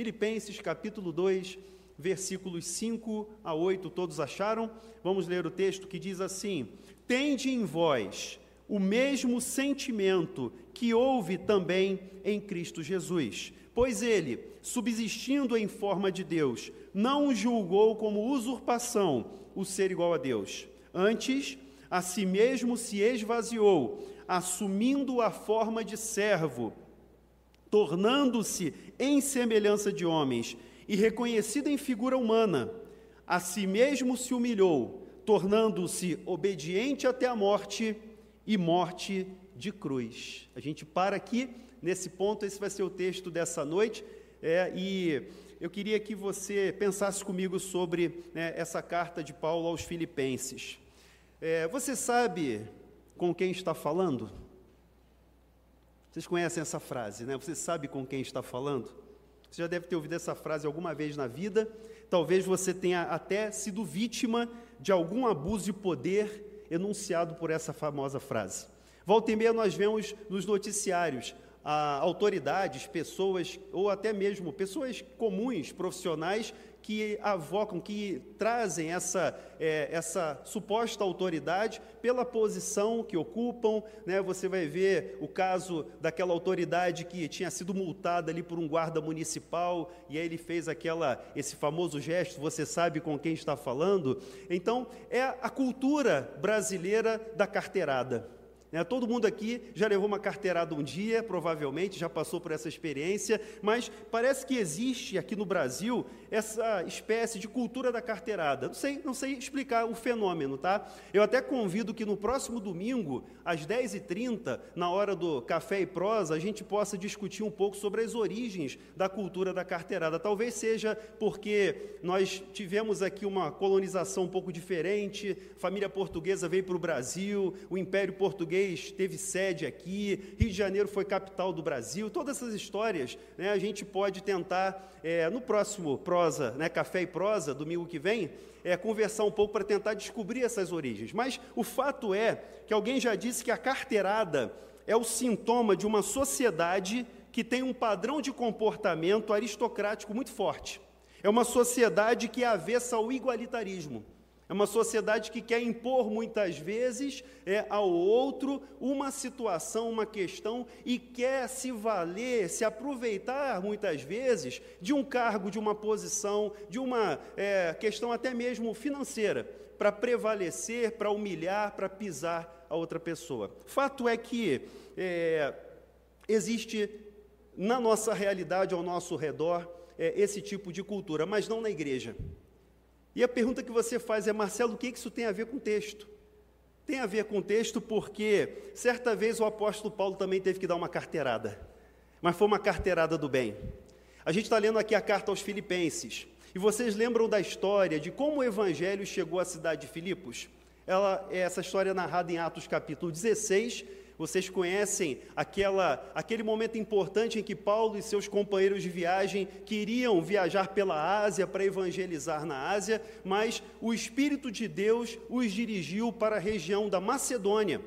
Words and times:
Filipenses 0.00 0.58
capítulo 0.58 1.12
2, 1.12 1.58
versículos 1.98 2.64
5 2.64 3.28
a 3.44 3.52
8, 3.52 3.90
todos 3.90 4.18
acharam? 4.18 4.70
Vamos 5.04 5.28
ler 5.28 5.44
o 5.44 5.50
texto 5.50 5.86
que 5.86 5.98
diz 5.98 6.22
assim: 6.22 6.68
Tende 7.06 7.50
em 7.50 7.66
vós 7.66 8.40
o 8.66 8.78
mesmo 8.78 9.42
sentimento 9.42 10.50
que 10.72 10.94
houve 10.94 11.36
também 11.36 12.00
em 12.24 12.40
Cristo 12.40 12.82
Jesus. 12.82 13.52
Pois 13.74 14.00
ele, 14.00 14.40
subsistindo 14.62 15.54
em 15.54 15.68
forma 15.68 16.10
de 16.10 16.24
Deus, 16.24 16.72
não 16.94 17.34
julgou 17.34 17.94
como 17.94 18.32
usurpação 18.32 19.32
o 19.54 19.66
ser 19.66 19.90
igual 19.90 20.14
a 20.14 20.16
Deus. 20.16 20.66
Antes, 20.94 21.58
a 21.90 22.00
si 22.00 22.24
mesmo 22.24 22.74
se 22.74 23.00
esvaziou, 23.02 24.08
assumindo 24.26 25.20
a 25.20 25.30
forma 25.30 25.84
de 25.84 25.98
servo, 25.98 26.72
tornando-se 27.70 28.74
em 29.00 29.20
semelhança 29.20 29.92
de 29.92 30.04
homens 30.04 30.56
e 30.86 30.94
reconhecido 30.94 31.68
em 31.68 31.76
figura 31.78 32.16
humana, 32.16 32.70
a 33.26 33.40
si 33.40 33.66
mesmo 33.66 34.16
se 34.16 34.34
humilhou, 34.34 35.06
tornando-se 35.24 36.18
obediente 36.26 37.06
até 37.06 37.26
a 37.26 37.34
morte 37.34 37.96
e 38.46 38.58
morte 38.58 39.26
de 39.56 39.72
cruz. 39.72 40.48
A 40.54 40.60
gente 40.60 40.84
para 40.84 41.16
aqui 41.16 41.48
nesse 41.80 42.10
ponto, 42.10 42.44
esse 42.44 42.60
vai 42.60 42.68
ser 42.68 42.82
o 42.82 42.90
texto 42.90 43.30
dessa 43.30 43.64
noite, 43.64 44.04
é, 44.42 44.72
e 44.74 45.22
eu 45.60 45.70
queria 45.70 45.98
que 45.98 46.14
você 46.14 46.74
pensasse 46.78 47.24
comigo 47.24 47.58
sobre 47.58 48.24
né, 48.34 48.52
essa 48.56 48.82
carta 48.82 49.22
de 49.22 49.32
Paulo 49.32 49.66
aos 49.68 49.82
Filipenses. 49.82 50.78
É, 51.40 51.66
você 51.68 51.96
sabe 51.96 52.66
com 53.16 53.34
quem 53.34 53.50
está 53.50 53.74
falando? 53.74 54.30
Vocês 56.10 56.26
conhecem 56.26 56.60
essa 56.60 56.80
frase, 56.80 57.24
né? 57.24 57.36
Você 57.36 57.54
sabe 57.54 57.86
com 57.86 58.04
quem 58.04 58.20
está 58.20 58.42
falando? 58.42 58.90
Você 59.48 59.62
já 59.62 59.68
deve 59.68 59.86
ter 59.86 59.94
ouvido 59.94 60.14
essa 60.14 60.34
frase 60.34 60.66
alguma 60.66 60.92
vez 60.92 61.16
na 61.16 61.28
vida. 61.28 61.70
Talvez 62.08 62.44
você 62.44 62.74
tenha 62.74 63.02
até 63.02 63.52
sido 63.52 63.84
vítima 63.84 64.50
de 64.80 64.90
algum 64.90 65.24
abuso 65.24 65.66
de 65.66 65.72
poder 65.72 66.66
enunciado 66.68 67.36
por 67.36 67.48
essa 67.48 67.72
famosa 67.72 68.18
frase. 68.18 68.66
Volta 69.06 69.30
e 69.30 69.36
meia 69.36 69.52
nós 69.52 69.74
vemos 69.74 70.14
nos 70.28 70.44
noticiários 70.44 71.34
ah, 71.64 71.98
autoridades, 72.00 72.86
pessoas, 72.88 73.60
ou 73.72 73.88
até 73.88 74.12
mesmo 74.12 74.52
pessoas 74.52 75.04
comuns, 75.16 75.70
profissionais, 75.70 76.52
que 76.82 77.18
avocam, 77.22 77.80
que 77.80 78.22
trazem 78.38 78.92
essa, 78.92 79.38
é, 79.58 79.88
essa 79.92 80.40
suposta 80.44 81.04
autoridade 81.04 81.80
pela 82.00 82.24
posição 82.24 83.02
que 83.02 83.16
ocupam. 83.16 83.82
Né? 84.06 84.20
Você 84.22 84.48
vai 84.48 84.66
ver 84.66 85.18
o 85.20 85.28
caso 85.28 85.86
daquela 86.00 86.32
autoridade 86.32 87.04
que 87.04 87.28
tinha 87.28 87.50
sido 87.50 87.74
multada 87.74 88.30
ali 88.30 88.42
por 88.42 88.58
um 88.58 88.68
guarda 88.68 89.00
municipal 89.00 89.92
e 90.08 90.18
aí 90.18 90.24
ele 90.24 90.38
fez 90.38 90.68
aquela, 90.68 91.22
esse 91.36 91.56
famoso 91.56 92.00
gesto, 92.00 92.40
você 92.40 92.64
sabe 92.64 93.00
com 93.00 93.18
quem 93.18 93.34
está 93.34 93.56
falando. 93.56 94.20
Então, 94.48 94.86
é 95.10 95.22
a 95.22 95.50
cultura 95.50 96.36
brasileira 96.40 97.20
da 97.36 97.46
carteirada. 97.46 98.39
Né? 98.72 98.84
Todo 98.84 99.06
mundo 99.06 99.26
aqui 99.26 99.62
já 99.74 99.88
levou 99.88 100.06
uma 100.06 100.18
carteirada 100.18 100.74
um 100.74 100.82
dia, 100.82 101.22
provavelmente, 101.22 101.98
já 101.98 102.08
passou 102.08 102.40
por 102.40 102.52
essa 102.52 102.68
experiência, 102.68 103.40
mas 103.60 103.90
parece 104.10 104.46
que 104.46 104.56
existe 104.56 105.18
aqui 105.18 105.34
no 105.34 105.44
Brasil 105.44 106.06
essa 106.30 106.84
espécie 106.84 107.38
de 107.38 107.48
cultura 107.48 107.90
da 107.90 108.00
carteirada. 108.00 108.68
Não 108.68 108.74
sei, 108.74 109.00
não 109.04 109.14
sei 109.14 109.32
explicar 109.32 109.86
o 109.86 109.94
fenômeno, 109.94 110.56
tá? 110.56 110.88
Eu 111.12 111.22
até 111.22 111.40
convido 111.40 111.92
que 111.92 112.04
no 112.04 112.16
próximo 112.16 112.60
domingo, 112.60 113.24
às 113.44 113.66
10h30, 113.66 114.60
na 114.76 114.90
hora 114.90 115.16
do 115.16 115.42
café 115.42 115.80
e 115.80 115.86
prosa, 115.86 116.34
a 116.34 116.38
gente 116.38 116.62
possa 116.62 116.96
discutir 116.96 117.42
um 117.42 117.50
pouco 117.50 117.76
sobre 117.76 118.02
as 118.02 118.14
origens 118.14 118.78
da 118.96 119.08
cultura 119.08 119.52
da 119.52 119.64
carteirada. 119.64 120.18
Talvez 120.20 120.54
seja 120.54 120.94
porque 121.18 121.96
nós 122.02 122.42
tivemos 122.52 123.02
aqui 123.02 123.26
uma 123.26 123.50
colonização 123.50 124.24
um 124.24 124.28
pouco 124.28 124.52
diferente, 124.52 125.36
a 125.56 125.60
família 125.60 125.88
portuguesa 125.88 126.48
veio 126.48 126.64
para 126.64 126.76
o 126.76 126.78
Brasil, 126.78 127.54
o 127.68 127.76
Império 127.76 128.14
Português 128.14 128.59
teve 128.96 129.18
sede 129.18 129.66
aqui, 129.66 130.34
Rio 130.38 130.48
de 130.48 130.54
Janeiro 130.54 130.88
foi 130.88 131.04
capital 131.04 131.52
do 131.52 131.62
Brasil, 131.62 132.10
todas 132.10 132.36
essas 132.36 132.54
histórias 132.54 133.18
né, 133.36 133.50
a 133.50 133.58
gente 133.58 133.84
pode 133.84 134.22
tentar, 134.22 134.92
é, 135.02 135.28
no 135.30 135.40
próximo 135.40 135.98
prosa, 135.98 136.52
né, 136.52 136.68
café 136.68 137.02
e 137.02 137.06
prosa, 137.06 137.54
domingo 137.54 137.86
que 137.86 137.98
vem, 137.98 138.30
é, 138.64 138.76
conversar 138.76 139.24
um 139.24 139.30
pouco 139.30 139.52
para 139.52 139.64
tentar 139.64 139.94
descobrir 139.94 140.42
essas 140.42 140.72
origens. 140.72 141.12
Mas 141.12 141.40
o 141.56 141.62
fato 141.62 142.14
é 142.14 142.42
que 142.66 142.74
alguém 142.74 143.00
já 143.00 143.14
disse 143.14 143.42
que 143.42 143.50
a 143.50 143.56
carteirada 143.56 144.52
é 144.86 144.96
o 144.96 145.04
sintoma 145.04 145.76
de 145.76 145.86
uma 145.86 146.02
sociedade 146.02 147.06
que 147.32 147.44
tem 147.44 147.62
um 147.62 147.72
padrão 147.72 148.20
de 148.20 148.32
comportamento 148.32 149.32
aristocrático 149.32 150.14
muito 150.14 150.30
forte. 150.30 150.80
É 151.22 151.28
uma 151.28 151.44
sociedade 151.44 152.28
que 152.28 152.42
é 152.42 152.46
avessa 152.46 152.96
ao 152.96 153.12
igualitarismo. 153.12 154.04
É 154.50 154.52
uma 154.52 154.66
sociedade 154.66 155.30
que 155.30 155.40
quer 155.40 155.62
impor 155.62 156.10
muitas 156.10 156.58
vezes 156.58 157.22
é, 157.46 157.64
ao 157.70 157.88
outro 157.88 158.60
uma 158.80 159.12
situação, 159.12 159.88
uma 159.88 160.04
questão 160.04 160.66
e 160.84 160.98
quer 160.98 161.48
se 161.48 161.70
valer, 161.70 162.50
se 162.50 162.64
aproveitar 162.64 163.62
muitas 163.62 164.02
vezes 164.02 164.60
de 164.80 164.92
um 164.92 165.04
cargo, 165.04 165.52
de 165.52 165.58
uma 165.58 165.72
posição, 165.72 166.52
de 166.68 166.80
uma 166.80 167.20
é, 167.36 167.72
questão 167.74 168.10
até 168.10 168.34
mesmo 168.34 168.74
financeira, 168.74 169.44
para 169.78 169.92
prevalecer, 169.92 170.98
para 170.98 171.12
humilhar, 171.12 171.76
para 171.76 171.88
pisar 171.88 172.66
a 172.68 172.74
outra 172.74 172.98
pessoa. 172.98 173.54
Fato 173.66 174.08
é 174.08 174.16
que 174.16 174.62
é, 174.96 175.54
existe 176.26 176.90
na 177.56 177.78
nossa 177.78 178.12
realidade, 178.12 178.74
ao 178.74 178.82
nosso 178.82 179.14
redor, 179.14 179.70
é, 179.96 180.12
esse 180.20 180.42
tipo 180.42 180.72
de 180.72 180.82
cultura, 180.82 181.24
mas 181.24 181.46
não 181.46 181.60
na 181.60 181.70
igreja. 181.70 182.16
E 183.20 183.22
a 183.22 183.28
pergunta 183.28 183.62
que 183.62 183.70
você 183.70 183.98
faz 183.98 184.26
é, 184.26 184.32
Marcelo, 184.32 184.72
o 184.72 184.78
que 184.78 184.86
isso 184.86 185.10
tem 185.10 185.26
a 185.26 185.30
ver 185.30 185.44
com 185.44 185.58
o 185.58 185.60
texto? 185.60 186.08
Tem 186.86 187.00
a 187.00 187.04
ver 187.06 187.24
com 187.24 187.36
o 187.36 187.42
texto 187.42 187.78
porque 187.78 188.70
certa 188.74 189.14
vez 189.14 189.38
o 189.40 189.44
apóstolo 189.44 189.90
Paulo 189.90 190.16
também 190.16 190.40
teve 190.40 190.58
que 190.58 190.66
dar 190.66 190.74
uma 190.74 190.88
carteirada, 190.88 191.60
mas 192.22 192.34
foi 192.34 192.46
uma 192.46 192.58
carteirada 192.58 193.18
do 193.18 193.28
bem. 193.28 193.54
A 194.24 194.32
gente 194.32 194.44
está 194.44 194.56
lendo 194.56 194.78
aqui 194.78 194.94
a 194.94 195.02
carta 195.02 195.30
aos 195.30 195.42
Filipenses, 195.42 196.26
e 196.54 196.58
vocês 196.58 196.96
lembram 196.96 197.28
da 197.28 197.38
história 197.38 198.00
de 198.00 198.10
como 198.10 198.38
o 198.38 198.42
evangelho 198.42 199.04
chegou 199.04 199.38
à 199.38 199.44
cidade 199.44 199.82
de 199.82 199.92
Filipos? 199.92 200.48
Ela, 200.86 201.28
essa 201.30 201.60
história 201.60 201.90
é 201.90 201.94
narrada 201.94 202.32
em 202.32 202.38
Atos 202.38 202.66
capítulo 202.66 203.12
16, 203.12 203.84
vocês 204.20 204.50
conhecem 204.50 205.18
aquela, 205.34 206.06
aquele 206.14 206.42
momento 206.42 206.76
importante 206.76 207.38
em 207.38 207.42
que 207.42 207.56
Paulo 207.56 207.96
e 207.96 208.02
seus 208.02 208.28
companheiros 208.28 208.82
de 208.82 208.90
viagem 208.90 209.48
queriam 209.64 210.20
viajar 210.20 210.68
pela 210.68 211.22
Ásia 211.22 211.46
para 211.46 211.64
evangelizar 211.64 212.44
na 212.44 212.68
Ásia, 212.68 213.00
mas 213.24 213.62
o 213.80 213.94
Espírito 213.94 214.52
de 214.52 214.68
Deus 214.68 215.18
os 215.30 215.50
dirigiu 215.50 216.12
para 216.12 216.36
a 216.36 216.38
região 216.38 216.86
da 216.86 217.00
Macedônia. 217.00 217.80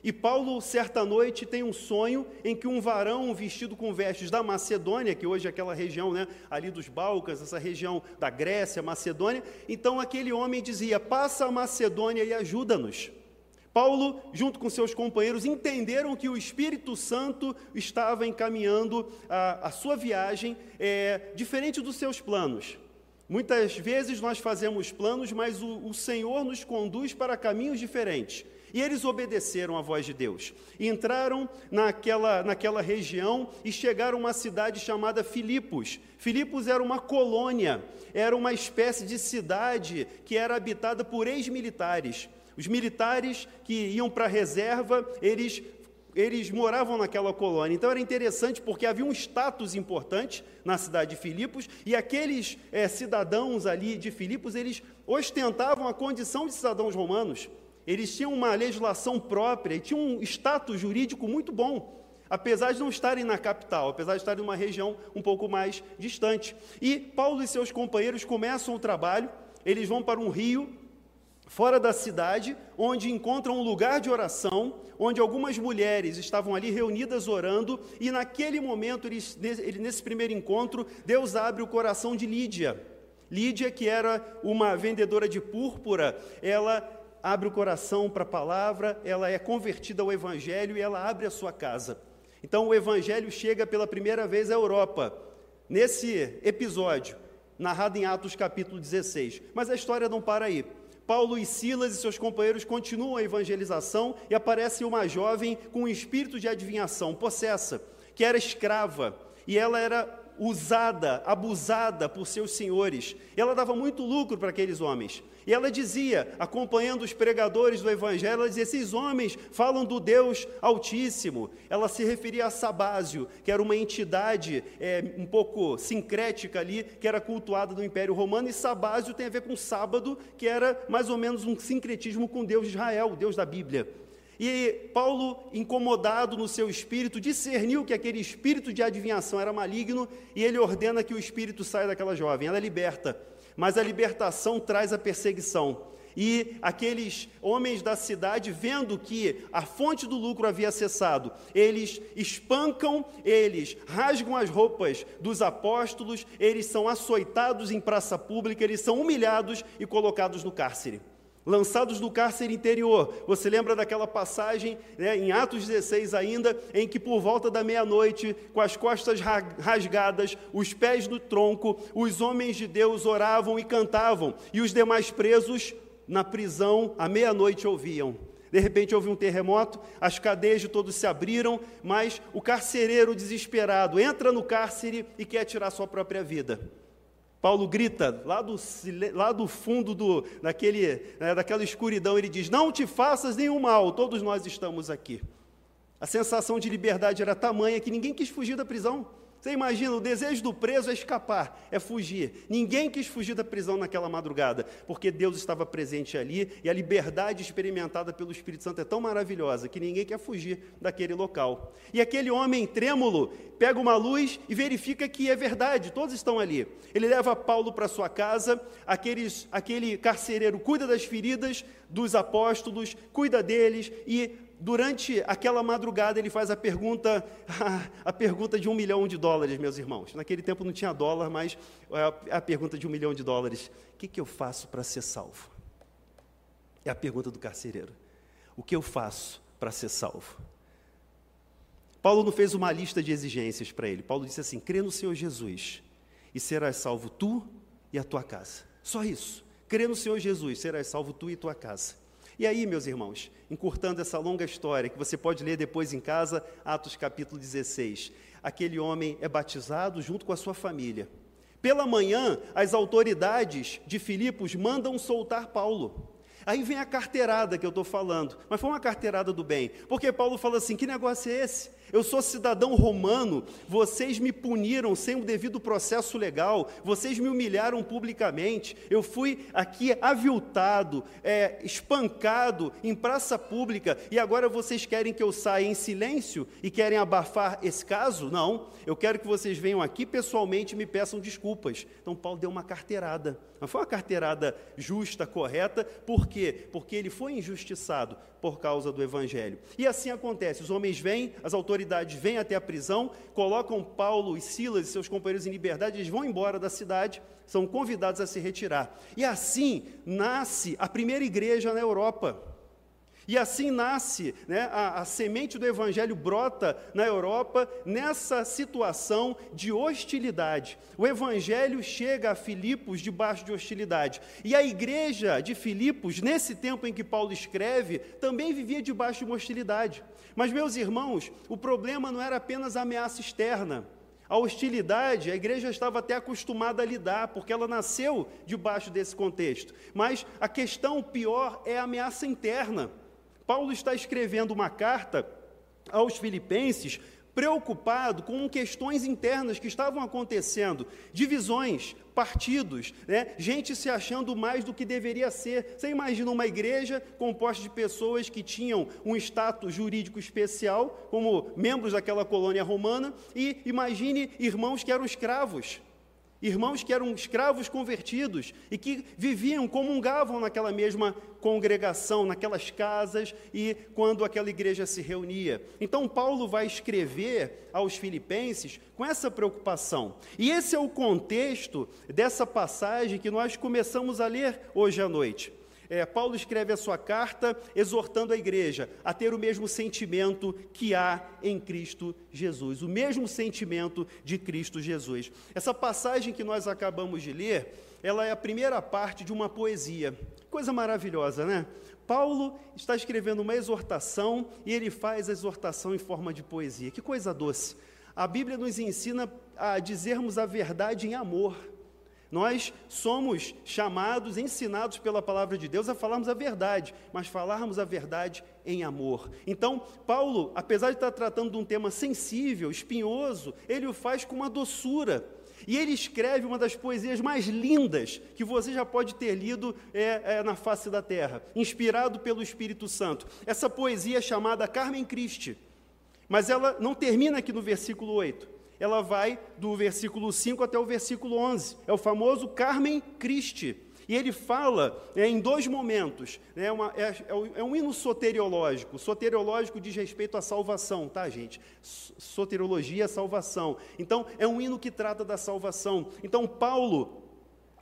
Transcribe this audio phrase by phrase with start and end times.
[0.00, 4.44] E Paulo, certa noite, tem um sonho em que um varão vestido com vestes da
[4.44, 9.42] Macedônia, que hoje é aquela região né, ali dos Balcãs, essa região da Grécia, Macedônia,
[9.68, 13.10] então aquele homem dizia: Passa a Macedônia e ajuda-nos.
[13.72, 19.96] Paulo, junto com seus companheiros, entenderam que o Espírito Santo estava encaminhando a, a sua
[19.96, 22.76] viagem é, diferente dos seus planos.
[23.28, 28.44] Muitas vezes nós fazemos planos, mas o, o Senhor nos conduz para caminhos diferentes.
[28.74, 30.52] E eles obedeceram à voz de Deus.
[30.78, 36.00] Entraram naquela, naquela região e chegaram a uma cidade chamada Filipos.
[36.18, 42.28] Filipos era uma colônia, era uma espécie de cidade que era habitada por ex-militares.
[42.56, 45.62] Os militares que iam para a reserva, eles,
[46.14, 47.74] eles moravam naquela colônia.
[47.74, 52.86] Então era interessante porque havia um status importante na cidade de Filipos e aqueles é,
[52.88, 57.48] cidadãos ali de Filipos, eles ostentavam a condição de cidadãos romanos.
[57.86, 62.00] Eles tinham uma legislação própria e tinham um status jurídico muito bom
[62.30, 65.82] apesar de não estarem na capital, apesar de estarem em uma região um pouco mais
[65.98, 66.54] distante.
[66.80, 69.28] E Paulo e seus companheiros começam o trabalho,
[69.66, 70.79] eles vão para um rio
[71.50, 77.26] fora da cidade, onde encontram um lugar de oração, onde algumas mulheres estavam ali reunidas
[77.26, 82.80] orando, e naquele momento, nesse primeiro encontro, Deus abre o coração de Lídia.
[83.28, 86.88] Lídia, que era uma vendedora de púrpura, ela
[87.20, 91.30] abre o coração para a palavra, ela é convertida ao Evangelho e ela abre a
[91.30, 92.00] sua casa.
[92.44, 95.12] Então o Evangelho chega pela primeira vez à Europa,
[95.68, 97.16] nesse episódio,
[97.58, 99.42] narrado em Atos capítulo 16.
[99.52, 100.64] Mas a história não para aí.
[101.10, 105.88] Paulo e Silas e seus companheiros continuam a evangelização e aparece uma jovem com um
[105.88, 107.82] espírito de adivinhação, possessa,
[108.14, 113.14] que era escrava, e ela era usada, abusada por seus senhores.
[113.36, 115.22] Ela dava muito lucro para aqueles homens.
[115.46, 120.48] E ela dizia, acompanhando os pregadores do Evangelho, ela dizia: esses homens falam do Deus
[120.62, 121.50] Altíssimo.
[121.68, 127.06] Ela se referia a Sabásio, que era uma entidade é, um pouco sincrética ali, que
[127.06, 131.10] era cultuada do Império Romano, e Sabásio tem a ver com sábado, que era mais
[131.10, 133.88] ou menos um sincretismo com Deus de Israel, o Deus da Bíblia.
[134.42, 140.42] E Paulo, incomodado no seu espírito, discerniu que aquele espírito de adivinhação era maligno e
[140.42, 142.48] ele ordena que o espírito saia daquela jovem.
[142.48, 143.20] Ela é liberta,
[143.54, 145.88] mas a libertação traz a perseguição.
[146.16, 153.04] E aqueles homens da cidade, vendo que a fonte do lucro havia cessado, eles espancam,
[153.22, 159.62] eles rasgam as roupas dos apóstolos, eles são açoitados em praça pública, eles são humilhados
[159.78, 161.02] e colocados no cárcere
[161.50, 163.12] lançados no cárcere interior.
[163.26, 168.34] Você lembra daquela passagem né, em Atos 16 ainda, em que por volta da meia-noite,
[168.54, 174.34] com as costas rasgadas, os pés no tronco, os homens de Deus oravam e cantavam,
[174.52, 175.74] e os demais presos
[176.06, 178.16] na prisão à meia-noite ouviam.
[178.52, 183.98] De repente houve um terremoto, as cadeias de todos se abriram, mas o carcereiro desesperado
[183.98, 186.60] entra no cárcere e quer tirar sua própria vida.
[187.40, 188.56] Paulo grita lá do,
[189.14, 193.92] lá do fundo do, daquele, né, daquela escuridão, ele diz: Não te faças nenhum mal,
[193.92, 195.22] todos nós estamos aqui.
[195.98, 199.06] A sensação de liberdade era tamanha que ninguém quis fugir da prisão.
[199.40, 202.44] Você imagina, o desejo do preso é escapar, é fugir.
[202.46, 207.42] Ninguém quis fugir da prisão naquela madrugada, porque Deus estava presente ali e a liberdade
[207.42, 211.74] experimentada pelo Espírito Santo é tão maravilhosa que ninguém quer fugir daquele local.
[211.90, 213.28] E aquele homem trêmulo
[213.58, 216.66] pega uma luz e verifica que é verdade, todos estão ali.
[216.94, 223.42] Ele leva Paulo para sua casa, aqueles, aquele carcereiro cuida das feridas dos apóstolos, cuida
[223.42, 227.24] deles e durante aquela madrugada, ele faz a pergunta,
[228.04, 230.14] a pergunta de um milhão de dólares, meus irmãos.
[230.14, 231.56] Naquele tempo não tinha dólar, mas
[231.90, 233.70] é a pergunta de um milhão de dólares.
[233.94, 235.50] O que, que eu faço para ser salvo?
[236.84, 237.92] É a pergunta do carcereiro.
[238.56, 240.38] O que eu faço para ser salvo?
[242.02, 244.02] Paulo não fez uma lista de exigências para ele.
[244.02, 245.82] Paulo disse assim: crê no Senhor Jesus
[246.34, 247.46] e serás salvo tu
[247.92, 248.64] e a tua casa.
[248.82, 249.44] Só isso.
[249.68, 251.94] Crê no Senhor Jesus, serás salvo tu e tua casa.
[252.40, 256.42] E aí, meus irmãos, encurtando essa longa história, que você pode ler depois em casa,
[256.64, 258.10] Atos capítulo 16.
[258.42, 261.06] Aquele homem é batizado junto com a sua família.
[261.60, 266.16] Pela manhã, as autoridades de Filipos mandam soltar Paulo.
[266.46, 270.10] Aí vem a carteirada que eu estou falando, mas foi uma carteirada do bem, porque
[270.10, 271.68] Paulo fala assim: que negócio é esse?
[271.92, 277.82] Eu sou cidadão romano, vocês me puniram sem o devido processo legal, vocês me humilharam
[277.82, 285.22] publicamente, eu fui aqui aviltado, é, espancado em praça pública, e agora vocês querem que
[285.22, 288.30] eu saia em silêncio e querem abafar esse caso?
[288.30, 291.86] Não, eu quero que vocês venham aqui pessoalmente e me peçam desculpas.
[292.00, 296.68] Então, Paulo deu uma carteirada, não foi uma carteirada justa, correta, por quê?
[296.72, 299.58] Porque ele foi injustiçado por causa do Evangelho.
[299.78, 304.40] E assim acontece: os homens vêm, as autoridades vêm até a prisão, colocam Paulo e
[304.40, 308.38] Silas e seus companheiros em liberdade, eles vão embora da cidade, são convidados a se
[308.40, 308.98] retirar.
[309.16, 312.49] E assim nasce a primeira igreja na Europa.
[313.30, 319.70] E assim nasce, né, a, a, semente do evangelho brota na Europa nessa situação de
[319.70, 320.76] hostilidade.
[320.98, 324.20] O evangelho chega a Filipos debaixo de hostilidade.
[324.42, 329.26] E a igreja de Filipos, nesse tempo em que Paulo escreve, também vivia debaixo de
[329.26, 330.02] uma hostilidade.
[330.34, 333.86] Mas, meus irmãos, o problema não era apenas a ameaça externa.
[334.28, 339.72] A hostilidade, a igreja estava até acostumada a lidar, porque ela nasceu debaixo desse contexto.
[339.94, 342.90] Mas a questão pior é a ameaça interna.
[343.50, 345.26] Paulo está escrevendo uma carta
[345.90, 347.00] aos Filipenses
[347.34, 353.34] preocupado com questões internas que estavam acontecendo, divisões, partidos, né?
[353.38, 355.74] gente se achando mais do que deveria ser.
[355.76, 361.92] Você imagina uma igreja composta de pessoas que tinham um status jurídico especial, como membros
[361.92, 365.80] daquela colônia romana, e imagine irmãos que eram escravos.
[366.42, 373.76] Irmãos que eram escravos convertidos e que viviam, comungavam naquela mesma congregação, naquelas casas e
[373.94, 375.62] quando aquela igreja se reunia.
[375.80, 380.16] Então, Paulo vai escrever aos Filipenses com essa preocupação.
[380.38, 385.59] E esse é o contexto dessa passagem que nós começamos a ler hoje à noite
[385.90, 390.94] é, Paulo escreve a sua carta exortando a igreja a ter o mesmo sentimento que
[390.94, 395.32] há em Cristo Jesus, o mesmo sentimento de Cristo Jesus.
[395.52, 400.16] Essa passagem que nós acabamos de ler, ela é a primeira parte de uma poesia.
[400.48, 401.66] Coisa maravilhosa, né?
[402.06, 406.90] Paulo está escrevendo uma exortação e ele faz a exortação em forma de poesia.
[406.92, 407.76] Que coisa doce.
[408.14, 411.56] A Bíblia nos ensina a dizermos a verdade em amor.
[412.30, 417.84] Nós somos chamados, ensinados pela palavra de Deus a falarmos a verdade, mas falarmos a
[417.84, 419.30] verdade em amor.
[419.46, 424.36] Então, Paulo, apesar de estar tratando de um tema sensível, espinhoso, ele o faz com
[424.36, 425.28] uma doçura.
[425.66, 430.38] E ele escreve uma das poesias mais lindas que você já pode ter lido é,
[430.38, 433.26] é, na face da terra, inspirado pelo Espírito Santo.
[433.44, 435.58] Essa poesia é chamada Carmen Christi,
[436.28, 440.86] mas ela não termina aqui no versículo 8 ela vai do versículo 5 até o
[440.86, 441.76] versículo 11.
[441.86, 443.76] É o famoso Carmen Christi.
[444.10, 446.40] E ele fala é, em dois momentos.
[446.56, 447.14] Né, uma, é,
[447.54, 448.98] é, um hino soteriológico.
[448.98, 451.60] Soteriológico diz respeito à salvação, tá, gente?
[451.80, 453.76] Soteriologia é salvação.
[454.00, 456.08] Então, é um hino que trata da salvação.
[456.24, 457.22] Então, Paulo,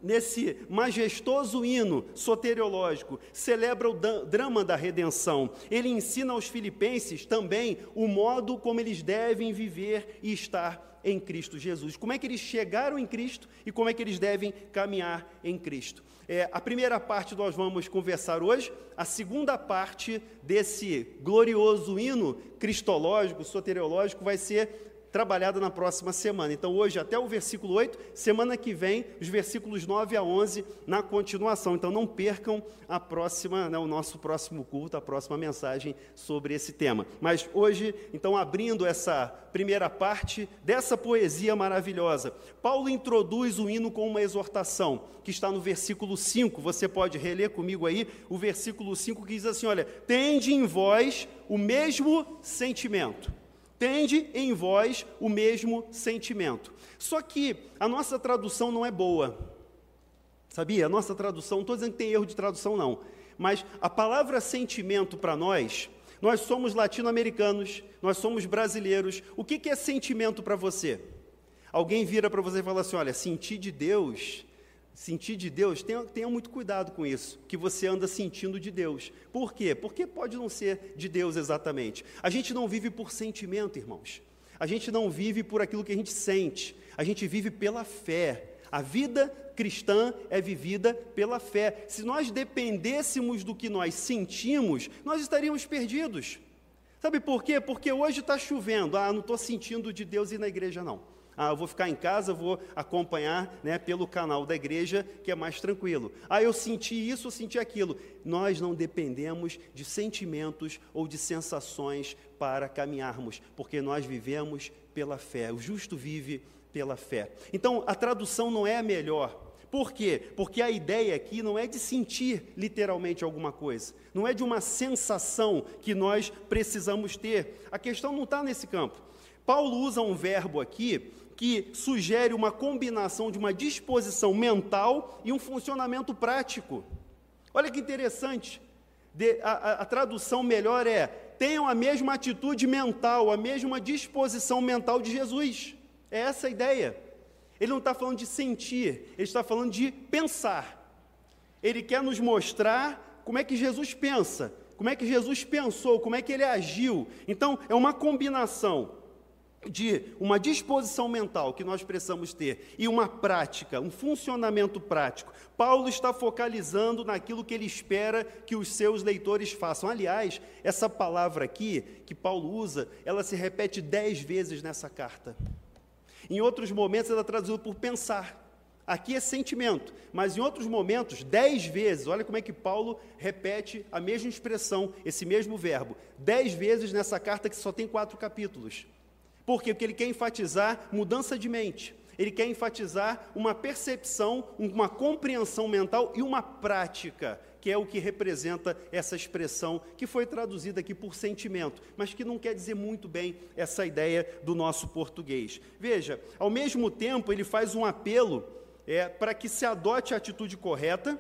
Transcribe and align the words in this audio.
nesse 0.02 0.59
majestoso 0.69 1.64
hino 1.64 2.05
soteriológico, 2.14 3.19
celebra 3.33 3.88
o 3.88 3.95
drama 3.95 4.62
da 4.62 4.76
redenção. 4.76 5.50
Ele 5.71 5.88
ensina 5.88 6.35
aos 6.35 6.47
filipenses 6.47 7.25
também 7.25 7.78
o 7.95 8.07
modo 8.07 8.59
como 8.59 8.81
eles 8.81 9.02
devem 9.02 9.50
viver 9.52 10.19
e 10.23 10.33
estar 10.33 10.88
em 11.05 11.19
Cristo 11.19 11.59
Jesus. 11.59 11.97
Como 11.97 12.12
é 12.12 12.19
que 12.19 12.26
eles 12.26 12.40
chegaram 12.40 12.99
em 12.99 13.07
Cristo 13.07 13.49
e 13.64 13.73
como 13.73 13.88
é 13.88 13.95
que 13.95 14.02
eles 14.02 14.19
devem 14.19 14.52
caminhar 14.73 15.28
em 15.43 15.59
Cristo. 15.59 16.02
É, 16.28 16.49
a 16.52 16.61
primeira 16.61 17.00
parte 17.00 17.35
nós 17.35 17.55
vamos 17.55 17.88
conversar 17.88 18.43
hoje, 18.43 18.71
a 18.97 19.05
segunda 19.05 19.57
parte 19.57 20.23
desse 20.43 21.17
glorioso 21.23 21.99
hino 21.99 22.35
cristológico, 22.59 23.43
soteriológico, 23.45 24.23
vai 24.23 24.37
ser 24.37 24.88
trabalhada 25.11 25.59
na 25.59 25.71
próxima 25.71 26.12
semana. 26.12 26.53
Então, 26.53 26.77
hoje 26.77 26.99
até 26.99 27.19
o 27.19 27.27
versículo 27.27 27.75
8, 27.75 27.99
semana 28.15 28.57
que 28.57 28.75
vem, 28.75 29.07
os 29.21 29.29
versículos 29.29 29.87
9 29.87 30.17
a 30.17 30.23
11 30.23 30.65
na 30.87 31.03
continuação. 31.03 31.75
Então, 31.75 31.91
não 31.91 32.07
percam 32.07 32.62
a 32.88 32.99
próxima, 33.00 33.69
né, 33.69 33.79
o 33.79 33.87
nosso 33.87 34.19
próximo 34.19 34.65
culto, 34.65 34.97
a 34.97 35.00
próxima 35.00 35.37
mensagem 35.37 35.95
sobre 36.15 36.55
esse 36.55 36.73
tema. 36.73 37.07
Mas 37.21 37.49
hoje, 37.55 37.95
então, 38.12 38.37
abrindo 38.37 38.87
essa 38.87 39.27
primeira 39.53 39.88
parte 39.88 40.49
dessa 40.62 40.97
poesia 40.97 41.57
maravilhosa, 41.57 42.33
Paulo 42.62 42.88
introduz 42.88 43.59
o 43.59 43.69
hino 43.69 43.91
com 43.91 44.07
uma 44.07 44.23
exortação, 44.23 45.05
que 45.25 45.31
está 45.31 45.50
no 45.50 45.61
versículo 45.61 46.17
5. 46.17 46.61
Você 46.61 46.87
pode 46.87 47.19
reler 47.19 47.50
comigo 47.50 47.87
aí 47.87 48.07
o 48.29 48.38
versículo 48.38 48.95
5 48.95 49.25
que 49.25 49.35
diz 49.35 49.47
assim: 49.47 49.67
Olha, 49.67 49.85
tende 49.85 50.53
em 50.53 50.67
vós 50.67 51.29
o 51.49 51.59
mesmo 51.59 52.38
sentimento 52.41 53.38
tende 53.78 54.28
em 54.35 54.52
vós 54.52 55.06
o 55.20 55.28
mesmo 55.28 55.87
sentimento. 55.90 56.73
Só 56.99 57.23
que 57.23 57.56
a 57.78 57.88
nossa 57.88 58.18
tradução 58.18 58.73
não 58.73 58.85
é 58.85 58.90
boa. 58.90 59.38
Sabia? 60.49 60.87
A 60.87 60.88
nossa 60.88 61.14
tradução, 61.14 61.58
não 61.58 61.62
estou 61.62 61.76
dizendo 61.76 61.92
que 61.92 61.99
tem 61.99 62.12
erro 62.12 62.26
de 62.26 62.35
tradução, 62.35 62.76
não. 62.76 63.00
Mas 63.37 63.64
a 63.80 63.88
palavra 63.88 64.40
sentimento 64.40 65.16
para 65.16 65.37
nós, 65.37 65.88
nós 66.20 66.40
somos 66.40 66.75
latino-americanos, 66.75 67.85
nós 68.02 68.18
somos 68.18 68.44
brasileiros. 68.44 69.23
O 69.37 69.44
que, 69.44 69.58
que 69.58 69.68
é 69.68 69.76
sentimento 69.76 70.42
para 70.42 70.56
você? 70.56 71.00
Alguém 71.70 72.04
vira 72.04 72.28
para 72.28 72.42
você 72.42 72.58
e 72.58 72.62
fala 72.62 72.80
assim: 72.80 72.97
olha, 72.97 73.12
sentir 73.12 73.58
de 73.58 73.70
Deus 73.70 74.44
sentir 74.99 75.37
de 75.37 75.49
Deus, 75.49 75.81
tenha, 75.81 76.02
tenha, 76.02 76.28
muito 76.28 76.50
cuidado 76.50 76.90
com 76.90 77.07
isso, 77.07 77.38
que 77.47 77.57
você 77.57 77.87
anda 77.87 78.09
sentindo 78.09 78.59
de 78.59 78.69
Deus. 78.69 79.12
Por 79.33 79.55
quê? 79.55 79.73
Porque 79.73 80.05
pode 80.09 80.37
não 80.37 80.49
ser 80.49 80.93
de 80.97 81.09
Deus 81.09 81.37
exatamente. 81.37 82.05
A 82.21 82.28
gente 82.28 82.52
não 82.52 82.67
vive 82.67 82.90
por 82.90 83.12
sentimento, 83.12 83.78
irmãos. 83.78 84.21
A 84.59 84.67
gente 84.67 84.90
não 84.90 85.09
vive 85.09 85.45
por 85.45 85.62
aquilo 85.62 85.85
que 85.85 85.93
a 85.93 85.97
gente 85.97 86.11
sente. 86.11 86.75
A 86.97 87.05
gente 87.05 87.28
vive 87.28 87.49
pela 87.49 87.85
fé. 87.85 88.57
A 88.73 88.83
vida 88.83 89.28
cristã 89.55 90.12
é 90.28 90.40
vivida 90.40 90.93
pela 90.93 91.38
fé. 91.38 91.85
Se 91.87 92.02
nós 92.02 92.33
dependêssemos 92.33 93.45
do 93.45 93.55
que 93.55 93.69
nós 93.69 93.95
sentimos, 93.95 94.90
nós 95.05 95.23
estaríamos 95.23 95.64
perdidos. 95.64 96.40
Sabe 97.00 97.21
por 97.21 97.45
quê? 97.45 97.61
Porque 97.61 97.93
hoje 97.93 98.19
está 98.19 98.37
chovendo. 98.37 98.97
Ah, 98.97 99.12
não 99.12 99.21
estou 99.21 99.38
sentindo 99.38 99.93
de 99.93 100.05
Deus 100.05 100.33
ir 100.33 100.40
na 100.40 100.49
igreja, 100.49 100.83
não. 100.83 101.00
Ah, 101.38 101.50
eu 101.50 101.57
vou 101.57 101.68
ficar 101.68 101.88
em 101.88 101.95
casa, 101.95 102.35
vou 102.35 102.59
acompanhar 102.75 103.57
né, 103.62 103.78
pelo 103.78 104.09
canal 104.09 104.45
da 104.45 104.57
igreja, 104.57 105.07
que 105.23 105.30
é 105.30 105.37
mais 105.37 105.61
tranquilo. 105.61 106.11
Ah, 106.28 106.42
eu 106.42 106.52
senti 106.52 106.97
isso, 107.09 107.28
eu 107.28 107.30
senti 107.30 107.61
aquilo. 107.61 107.97
Nós 108.25 108.61
não 108.61 108.75
dependemos 108.75 109.57
de 109.73 109.85
sentimentos 109.85 110.80
ou 110.92 111.07
de 111.07 111.16
sensações 111.16 112.16
para 112.40 112.68
caminharmos, 112.68 113.40
porque 113.54 113.80
nós 113.80 114.04
vivemos 114.04 114.73
pela 114.92 115.16
fé. 115.16 115.52
O 115.52 115.61
justo 115.61 115.97
vive 115.97 116.42
pela 116.73 116.97
fé. 116.97 117.30
Então, 117.52 117.85
a 117.87 117.95
tradução 117.95 118.50
não 118.50 118.66
é 118.66 118.76
a 118.76 118.83
melhor. 118.83 119.49
Por 119.71 119.92
quê? 119.92 120.21
Porque 120.35 120.61
a 120.61 120.71
ideia 120.71 121.14
aqui 121.14 121.42
não 121.42 121.59
é 121.59 121.68
de 121.68 121.78
sentir 121.78 122.52
literalmente 122.57 123.23
alguma 123.23 123.52
coisa, 123.52 123.95
não 124.14 124.26
é 124.26 124.33
de 124.33 124.42
uma 124.42 124.61
sensação 124.61 125.64
que 125.83 125.95
nós 125.95 126.33
precisamos 126.49 127.16
ter. 127.16 127.66
A 127.71 127.78
questão 127.78 128.12
não 128.12 128.25
está 128.25 128.42
nesse 128.42 128.66
campo. 128.66 129.08
Paulo 129.49 129.78
usa 129.78 130.02
um 130.02 130.14
verbo 130.14 130.61
aqui 130.61 131.11
que 131.35 131.71
sugere 131.73 132.35
uma 132.35 132.52
combinação 132.52 133.31
de 133.31 133.38
uma 133.38 133.50
disposição 133.50 134.35
mental 134.35 135.23
e 135.25 135.33
um 135.33 135.38
funcionamento 135.38 136.14
prático. 136.14 136.85
Olha 137.55 137.71
que 137.71 137.81
interessante. 137.81 138.61
De, 139.14 139.40
a, 139.40 139.52
a, 139.52 139.73
a 139.76 139.85
tradução 139.87 140.43
melhor 140.43 140.87
é: 140.87 141.07
tenham 141.07 141.67
a 141.67 141.75
mesma 141.75 142.12
atitude 142.12 142.67
mental, 142.67 143.31
a 143.31 143.38
mesma 143.38 143.81
disposição 143.81 144.61
mental 144.61 145.00
de 145.00 145.11
Jesus. 145.11 145.75
É 146.11 146.19
essa 146.21 146.47
a 146.47 146.50
ideia. 146.50 146.95
Ele 147.59 147.71
não 147.71 147.78
está 147.78 147.95
falando 147.95 148.19
de 148.19 148.26
sentir, 148.26 149.14
ele 149.14 149.23
está 149.23 149.43
falando 149.43 149.73
de 149.73 149.90
pensar. 149.90 150.93
Ele 151.62 151.83
quer 151.83 152.02
nos 152.02 152.21
mostrar 152.21 153.23
como 153.25 153.38
é 153.38 153.45
que 153.45 153.57
Jesus 153.57 153.95
pensa, 153.95 154.52
como 154.76 154.90
é 154.90 154.95
que 154.95 155.07
Jesus 155.07 155.43
pensou, 155.43 156.00
como 156.00 156.17
é 156.17 156.21
que 156.21 156.35
ele 156.35 156.45
agiu. 156.45 157.09
Então, 157.26 157.59
é 157.67 157.75
uma 157.75 157.95
combinação 157.95 158.98
de 159.67 160.15
uma 160.21 160.38
disposição 160.38 161.09
mental 161.09 161.53
que 161.53 161.65
nós 161.65 161.83
precisamos 161.83 162.33
ter 162.33 162.75
e 162.79 162.87
uma 162.87 163.09
prática, 163.09 163.81
um 163.81 163.91
funcionamento 163.91 164.81
prático. 164.81 165.33
Paulo 165.57 165.88
está 165.88 166.12
focalizando 166.12 167.05
naquilo 167.05 167.45
que 167.45 167.55
ele 167.55 167.67
espera 167.67 168.25
que 168.25 168.55
os 168.55 168.69
seus 168.69 169.03
leitores 169.03 169.53
façam. 169.53 169.88
Aliás, 169.88 170.41
essa 170.62 170.88
palavra 170.88 171.45
aqui 171.45 171.83
que 172.07 172.15
Paulo 172.15 172.55
usa, 172.55 172.88
ela 173.05 173.25
se 173.25 173.35
repete 173.35 173.81
dez 173.81 174.21
vezes 174.21 174.62
nessa 174.62 174.88
carta. 174.88 175.37
Em 176.31 176.41
outros 176.41 176.71
momentos 176.71 177.11
ela 177.11 177.21
é 177.21 177.25
traduzida 177.25 177.59
por 177.59 177.75
pensar. 177.75 178.45
Aqui 178.87 179.15
é 179.15 179.21
sentimento, 179.21 179.93
mas 180.15 180.38
em 180.38 180.41
outros 180.41 180.67
momentos, 180.67 181.23
dez 181.23 181.67
vezes, 181.67 182.07
olha 182.07 182.25
como 182.25 182.38
é 182.38 182.41
que 182.41 182.55
Paulo 182.55 182.99
repete 183.19 183.85
a 183.93 184.00
mesma 184.00 184.31
expressão, 184.31 184.95
esse 185.05 185.27
mesmo 185.27 185.59
verbo, 185.59 185.95
dez 186.17 186.55
vezes 186.55 186.91
nessa 186.91 187.21
carta 187.21 187.50
que 187.50 187.57
só 187.57 187.71
tem 187.71 187.87
quatro 187.87 188.17
capítulos. 188.17 188.87
Por 189.49 189.62
quê? 189.62 189.73
Porque 189.73 189.87
ele 189.87 189.95
quer 189.95 190.05
enfatizar 190.05 190.90
mudança 190.93 191.38
de 191.38 191.49
mente. 191.49 191.95
ele 192.19 192.31
quer 192.31 192.47
enfatizar 192.47 193.31
uma 193.35 193.55
percepção, 193.55 194.47
uma 194.59 194.90
compreensão 194.90 195.67
mental 195.67 196.12
e 196.14 196.21
uma 196.21 196.43
prática, 196.43 197.40
que 197.59 197.71
é 197.71 197.78
o 197.78 197.87
que 197.87 197.99
representa 197.99 198.76
essa 198.93 199.17
expressão 199.17 199.81
que 199.97 200.07
foi 200.07 200.26
traduzida 200.26 200.81
aqui 200.81 200.95
por 200.95 201.14
sentimento, 201.14 201.81
mas 201.97 202.12
que 202.12 202.26
não 202.26 202.38
quer 202.38 202.55
dizer 202.55 202.75
muito 202.75 203.09
bem 203.09 203.37
essa 203.57 203.87
ideia 203.87 204.28
do 204.43 204.55
nosso 204.55 204.88
português. 204.88 205.62
Veja, 205.81 206.21
ao 206.38 206.50
mesmo 206.50 206.90
tempo, 206.90 207.33
ele 207.33 207.45
faz 207.45 207.75
um 207.75 207.87
apelo 207.87 208.47
é, 208.87 209.09
para 209.09 209.33
que 209.33 209.49
se 209.49 209.64
adote 209.64 210.12
a 210.12 210.19
atitude 210.19 210.59
correta. 210.59 211.19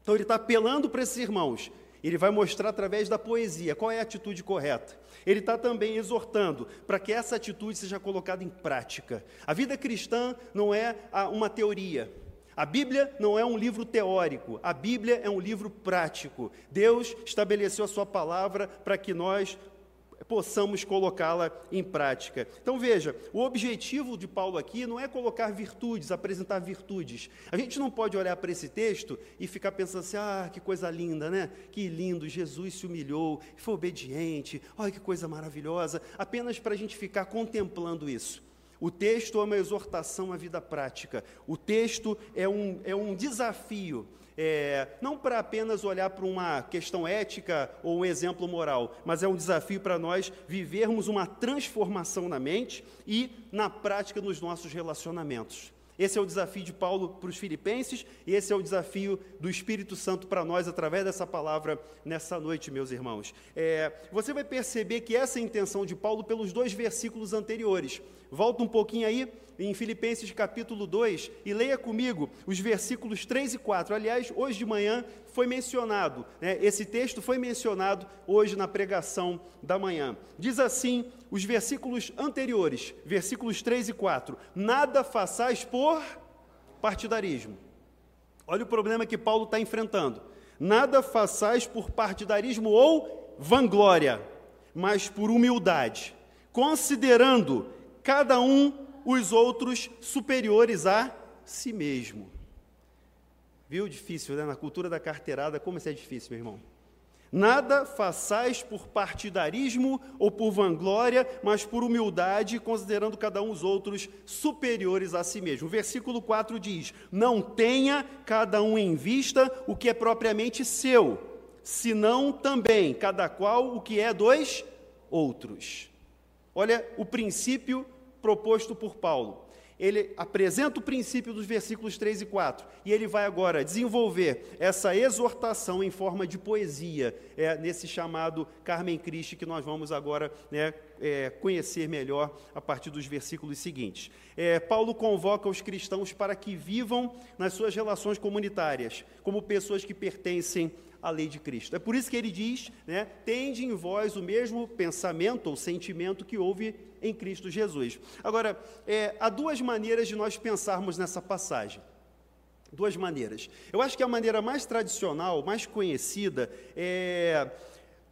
Então, 0.00 0.14
ele 0.14 0.22
está 0.22 0.36
apelando 0.36 0.88
para 0.88 1.02
esses 1.02 1.18
irmãos. 1.18 1.70
Ele 2.02 2.16
vai 2.16 2.30
mostrar 2.30 2.70
através 2.70 3.08
da 3.08 3.18
poesia 3.18 3.74
qual 3.74 3.90
é 3.90 3.98
a 3.98 4.02
atitude 4.02 4.42
correta. 4.42 4.98
Ele 5.26 5.40
está 5.40 5.58
também 5.58 5.96
exortando 5.96 6.66
para 6.86 6.98
que 6.98 7.12
essa 7.12 7.36
atitude 7.36 7.78
seja 7.78 8.00
colocada 8.00 8.42
em 8.42 8.48
prática. 8.48 9.24
A 9.46 9.52
vida 9.52 9.76
cristã 9.76 10.34
não 10.54 10.74
é 10.74 10.96
uma 11.30 11.50
teoria. 11.50 12.10
A 12.56 12.66
Bíblia 12.66 13.14
não 13.18 13.38
é 13.38 13.44
um 13.44 13.56
livro 13.56 13.86
teórico, 13.86 14.60
a 14.62 14.74
Bíblia 14.74 15.20
é 15.24 15.30
um 15.30 15.40
livro 15.40 15.70
prático. 15.70 16.52
Deus 16.70 17.16
estabeleceu 17.24 17.84
a 17.84 17.88
sua 17.88 18.04
palavra 18.04 18.68
para 18.68 18.98
que 18.98 19.14
nós 19.14 19.56
possamos 20.24 20.84
colocá-la 20.84 21.50
em 21.72 21.82
prática. 21.82 22.46
Então 22.62 22.78
veja, 22.78 23.16
o 23.32 23.40
objetivo 23.40 24.16
de 24.16 24.28
Paulo 24.28 24.58
aqui 24.58 24.86
não 24.86 24.98
é 24.98 25.08
colocar 25.08 25.50
virtudes, 25.50 26.10
apresentar 26.10 26.58
virtudes. 26.58 27.30
A 27.50 27.56
gente 27.56 27.78
não 27.78 27.90
pode 27.90 28.16
olhar 28.16 28.36
para 28.36 28.50
esse 28.50 28.68
texto 28.68 29.18
e 29.38 29.46
ficar 29.46 29.72
pensando 29.72 30.00
assim: 30.00 30.16
ah, 30.16 30.50
que 30.52 30.60
coisa 30.60 30.90
linda, 30.90 31.30
né? 31.30 31.50
Que 31.70 31.88
lindo, 31.88 32.28
Jesus 32.28 32.74
se 32.74 32.86
humilhou, 32.86 33.40
foi 33.56 33.74
obediente, 33.74 34.62
olha 34.76 34.90
que 34.90 35.00
coisa 35.00 35.26
maravilhosa, 35.26 36.00
apenas 36.16 36.58
para 36.58 36.74
a 36.74 36.78
gente 36.78 36.96
ficar 36.96 37.26
contemplando 37.26 38.08
isso. 38.08 38.42
O 38.80 38.90
texto 38.90 39.38
é 39.38 39.44
uma 39.44 39.58
exortação 39.58 40.32
à 40.32 40.36
vida 40.38 40.60
prática. 40.60 41.22
O 41.46 41.56
texto 41.56 42.16
é 42.34 42.48
um, 42.48 42.80
é 42.82 42.94
um 42.94 43.14
desafio 43.14 44.08
é, 44.36 44.88
não 45.00 45.16
para 45.16 45.38
apenas 45.38 45.84
olhar 45.84 46.10
para 46.10 46.24
uma 46.24 46.62
questão 46.62 47.06
ética 47.06 47.70
ou 47.82 47.98
um 47.98 48.04
exemplo 48.04 48.46
moral, 48.48 48.96
mas 49.04 49.22
é 49.22 49.28
um 49.28 49.36
desafio 49.36 49.80
para 49.80 49.98
nós 49.98 50.32
vivermos 50.46 51.08
uma 51.08 51.26
transformação 51.26 52.28
na 52.28 52.38
mente 52.38 52.84
e 53.06 53.30
na 53.52 53.68
prática 53.68 54.20
nos 54.20 54.40
nossos 54.40 54.72
relacionamentos. 54.72 55.72
Esse 56.00 56.18
é 56.18 56.20
o 56.22 56.24
desafio 56.24 56.64
de 56.64 56.72
Paulo 56.72 57.10
para 57.10 57.28
os 57.28 57.36
filipenses 57.36 58.06
e 58.26 58.34
esse 58.34 58.50
é 58.50 58.56
o 58.56 58.62
desafio 58.62 59.20
do 59.38 59.50
Espírito 59.50 59.94
Santo 59.94 60.26
para 60.26 60.42
nós 60.46 60.66
através 60.66 61.04
dessa 61.04 61.26
palavra 61.26 61.78
nessa 62.06 62.40
noite, 62.40 62.70
meus 62.70 62.90
irmãos. 62.90 63.34
É, 63.54 63.92
você 64.10 64.32
vai 64.32 64.42
perceber 64.42 65.02
que 65.02 65.14
essa 65.14 65.38
é 65.38 65.42
a 65.42 65.44
intenção 65.44 65.84
de 65.84 65.94
Paulo 65.94 66.24
pelos 66.24 66.54
dois 66.54 66.72
versículos 66.72 67.34
anteriores. 67.34 68.00
Volta 68.30 68.62
um 68.62 68.68
pouquinho 68.68 69.06
aí 69.06 69.30
em 69.58 69.74
Filipenses 69.74 70.30
capítulo 70.30 70.86
2 70.86 71.30
e 71.44 71.52
leia 71.52 71.76
comigo 71.76 72.30
os 72.46 72.58
versículos 72.58 73.26
3 73.26 73.54
e 73.54 73.58
4. 73.58 73.94
Aliás, 73.94 74.32
hoje 74.34 74.58
de 74.58 74.64
manhã 74.64 75.04
foi 75.32 75.46
mencionado, 75.46 76.26
né, 76.40 76.58
esse 76.60 76.84
texto 76.84 77.20
foi 77.20 77.38
mencionado 77.38 78.06
hoje 78.26 78.56
na 78.56 78.66
pregação 78.66 79.40
da 79.62 79.78
manhã. 79.78 80.16
Diz 80.38 80.58
assim 80.58 81.10
os 81.30 81.44
versículos 81.44 82.12
anteriores, 82.16 82.94
versículos 83.04 83.62
3 83.62 83.90
e 83.90 83.92
4: 83.92 84.36
Nada 84.54 85.04
façais 85.04 85.64
por 85.64 86.02
partidarismo. 86.80 87.56
Olha 88.46 88.64
o 88.64 88.66
problema 88.66 89.06
que 89.06 89.18
Paulo 89.18 89.44
está 89.44 89.60
enfrentando. 89.60 90.22
Nada 90.58 91.02
façais 91.02 91.66
por 91.66 91.90
partidarismo 91.90 92.70
ou 92.70 93.36
vanglória, 93.38 94.20
mas 94.74 95.08
por 95.08 95.30
humildade, 95.30 96.14
considerando 96.52 97.66
cada 98.02 98.40
um 98.40 98.86
os 99.04 99.32
outros 99.32 99.90
superiores 100.00 100.86
a 100.86 101.14
si 101.44 101.72
mesmo. 101.72 102.30
Viu? 103.68 103.88
Difícil, 103.88 104.34
né? 104.34 104.44
Na 104.44 104.56
cultura 104.56 104.88
da 104.88 104.98
carteirada, 104.98 105.60
como 105.60 105.78
isso 105.78 105.88
é 105.88 105.92
difícil, 105.92 106.30
meu 106.30 106.38
irmão. 106.38 106.60
Nada 107.32 107.86
façais 107.86 108.60
por 108.60 108.88
partidarismo 108.88 110.00
ou 110.18 110.32
por 110.32 110.50
vanglória, 110.50 111.24
mas 111.44 111.64
por 111.64 111.84
humildade, 111.84 112.58
considerando 112.58 113.16
cada 113.16 113.40
um 113.40 113.52
os 113.52 113.62
outros 113.62 114.08
superiores 114.26 115.14
a 115.14 115.22
si 115.22 115.40
mesmo. 115.40 115.68
O 115.68 115.70
versículo 115.70 116.20
4 116.20 116.58
diz: 116.58 116.92
Não 117.12 117.40
tenha 117.40 118.04
cada 118.26 118.60
um 118.60 118.76
em 118.76 118.96
vista 118.96 119.48
o 119.68 119.76
que 119.76 119.88
é 119.88 119.94
propriamente 119.94 120.64
seu, 120.64 121.20
senão 121.62 122.32
também 122.32 122.92
cada 122.92 123.28
qual 123.28 123.76
o 123.76 123.80
que 123.80 124.00
é 124.00 124.12
dos 124.12 124.64
outros. 125.08 125.89
Olha 126.60 126.86
o 126.98 127.06
princípio 127.06 127.86
proposto 128.20 128.74
por 128.74 128.94
Paulo. 128.94 129.46
Ele 129.78 130.12
apresenta 130.14 130.78
o 130.78 130.82
princípio 130.82 131.32
dos 131.32 131.46
versículos 131.46 131.96
3 131.96 132.20
e 132.20 132.26
4, 132.26 132.66
e 132.84 132.92
ele 132.92 133.06
vai 133.06 133.24
agora 133.24 133.64
desenvolver 133.64 134.44
essa 134.58 134.94
exortação 134.94 135.82
em 135.82 135.90
forma 135.90 136.26
de 136.26 136.36
poesia, 136.36 137.18
é, 137.34 137.56
nesse 137.56 137.88
chamado 137.88 138.46
Carmen 138.62 138.98
Christi, 138.98 139.36
que 139.36 139.46
nós 139.46 139.64
vamos 139.64 139.90
agora 139.90 140.30
né, 140.50 140.74
é, 141.00 141.30
conhecer 141.30 141.88
melhor 141.88 142.38
a 142.54 142.60
partir 142.60 142.90
dos 142.90 143.06
versículos 143.06 143.56
seguintes. 143.56 144.10
É, 144.36 144.60
Paulo 144.60 144.94
convoca 144.94 145.48
os 145.48 145.62
cristãos 145.62 146.12
para 146.12 146.34
que 146.34 146.54
vivam 146.54 147.16
nas 147.38 147.54
suas 147.54 147.74
relações 147.74 148.18
comunitárias, 148.18 149.02
como 149.22 149.40
pessoas 149.40 149.82
que 149.82 149.94
pertencem 149.94 150.70
à 151.02 151.10
lei 151.10 151.28
de 151.28 151.38
Cristo. 151.38 151.74
É 151.76 151.78
por 151.78 151.94
isso 151.94 152.10
que 152.10 152.16
ele 152.16 152.30
diz: 152.30 152.70
né, 152.86 153.06
tende 153.24 153.64
em 153.64 153.74
vós 153.74 154.16
o 154.16 154.22
mesmo 154.22 154.66
pensamento 154.68 155.48
ou 155.48 155.56
sentimento 155.56 156.24
que 156.24 156.38
houve 156.38 156.74
em 157.02 157.14
Cristo 157.14 157.50
Jesus. 157.50 157.98
Agora, 158.22 158.58
é, 158.86 159.14
há 159.18 159.28
duas 159.28 159.60
maneiras 159.60 160.08
de 160.08 160.16
nós 160.16 160.36
pensarmos 160.36 160.98
nessa 160.98 161.20
passagem. 161.20 161.82
Duas 162.72 162.96
maneiras. 162.96 163.50
Eu 163.72 163.82
acho 163.82 163.96
que 163.96 164.02
a 164.02 164.08
maneira 164.08 164.40
mais 164.40 164.64
tradicional, 164.64 165.42
mais 165.42 165.66
conhecida, 165.66 166.50
é 166.76 167.50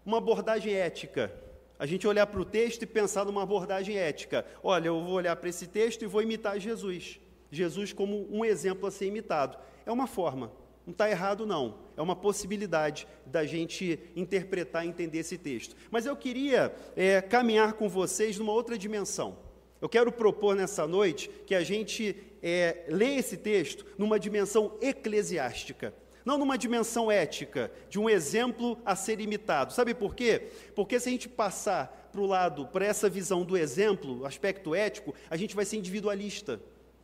uma 0.04 0.18
abordagem 0.18 0.74
ética. 0.74 1.32
A 1.78 1.86
gente 1.86 2.08
olhar 2.08 2.26
para 2.26 2.40
o 2.40 2.44
texto 2.44 2.82
e 2.82 2.86
pensar 2.86 3.24
numa 3.24 3.42
abordagem 3.42 3.96
ética. 3.96 4.44
Olha, 4.62 4.88
eu 4.88 5.00
vou 5.04 5.14
olhar 5.14 5.36
para 5.36 5.48
esse 5.48 5.68
texto 5.68 6.02
e 6.02 6.06
vou 6.06 6.20
imitar 6.20 6.58
Jesus. 6.58 7.20
Jesus 7.52 7.92
como 7.92 8.26
um 8.34 8.44
exemplo 8.44 8.86
a 8.86 8.90
ser 8.90 9.06
imitado. 9.06 9.56
É 9.86 9.92
uma 9.92 10.08
forma. 10.08 10.50
Não 10.88 10.92
está 10.92 11.10
errado, 11.10 11.44
não. 11.44 11.80
É 11.98 12.00
uma 12.00 12.16
possibilidade 12.16 13.06
da 13.26 13.44
gente 13.44 14.00
interpretar 14.16 14.86
e 14.86 14.88
entender 14.88 15.18
esse 15.18 15.36
texto. 15.36 15.76
Mas 15.90 16.06
eu 16.06 16.16
queria 16.16 16.74
é, 16.96 17.20
caminhar 17.20 17.74
com 17.74 17.90
vocês 17.90 18.38
numa 18.38 18.54
outra 18.54 18.78
dimensão. 18.78 19.36
Eu 19.82 19.88
quero 19.90 20.10
propor 20.10 20.56
nessa 20.56 20.86
noite 20.86 21.28
que 21.46 21.54
a 21.54 21.62
gente 21.62 22.16
é, 22.42 22.86
lê 22.88 23.16
esse 23.16 23.36
texto 23.36 23.84
numa 23.98 24.18
dimensão 24.18 24.78
eclesiástica 24.80 25.92
não 26.24 26.36
numa 26.36 26.58
dimensão 26.58 27.10
ética, 27.10 27.72
de 27.88 27.98
um 27.98 28.10
exemplo 28.10 28.78
a 28.84 28.94
ser 28.94 29.18
imitado. 29.18 29.72
Sabe 29.72 29.94
por 29.94 30.14
quê? 30.14 30.48
Porque 30.74 31.00
se 31.00 31.08
a 31.08 31.12
gente 31.12 31.26
passar 31.26 32.10
para 32.12 32.20
o 32.20 32.26
lado, 32.26 32.66
para 32.66 32.84
essa 32.84 33.08
visão 33.08 33.44
do 33.44 33.56
exemplo, 33.56 34.26
aspecto 34.26 34.74
ético, 34.74 35.14
a 35.30 35.38
gente 35.38 35.56
vai 35.56 35.64
ser 35.64 35.78
individualista 35.78 36.60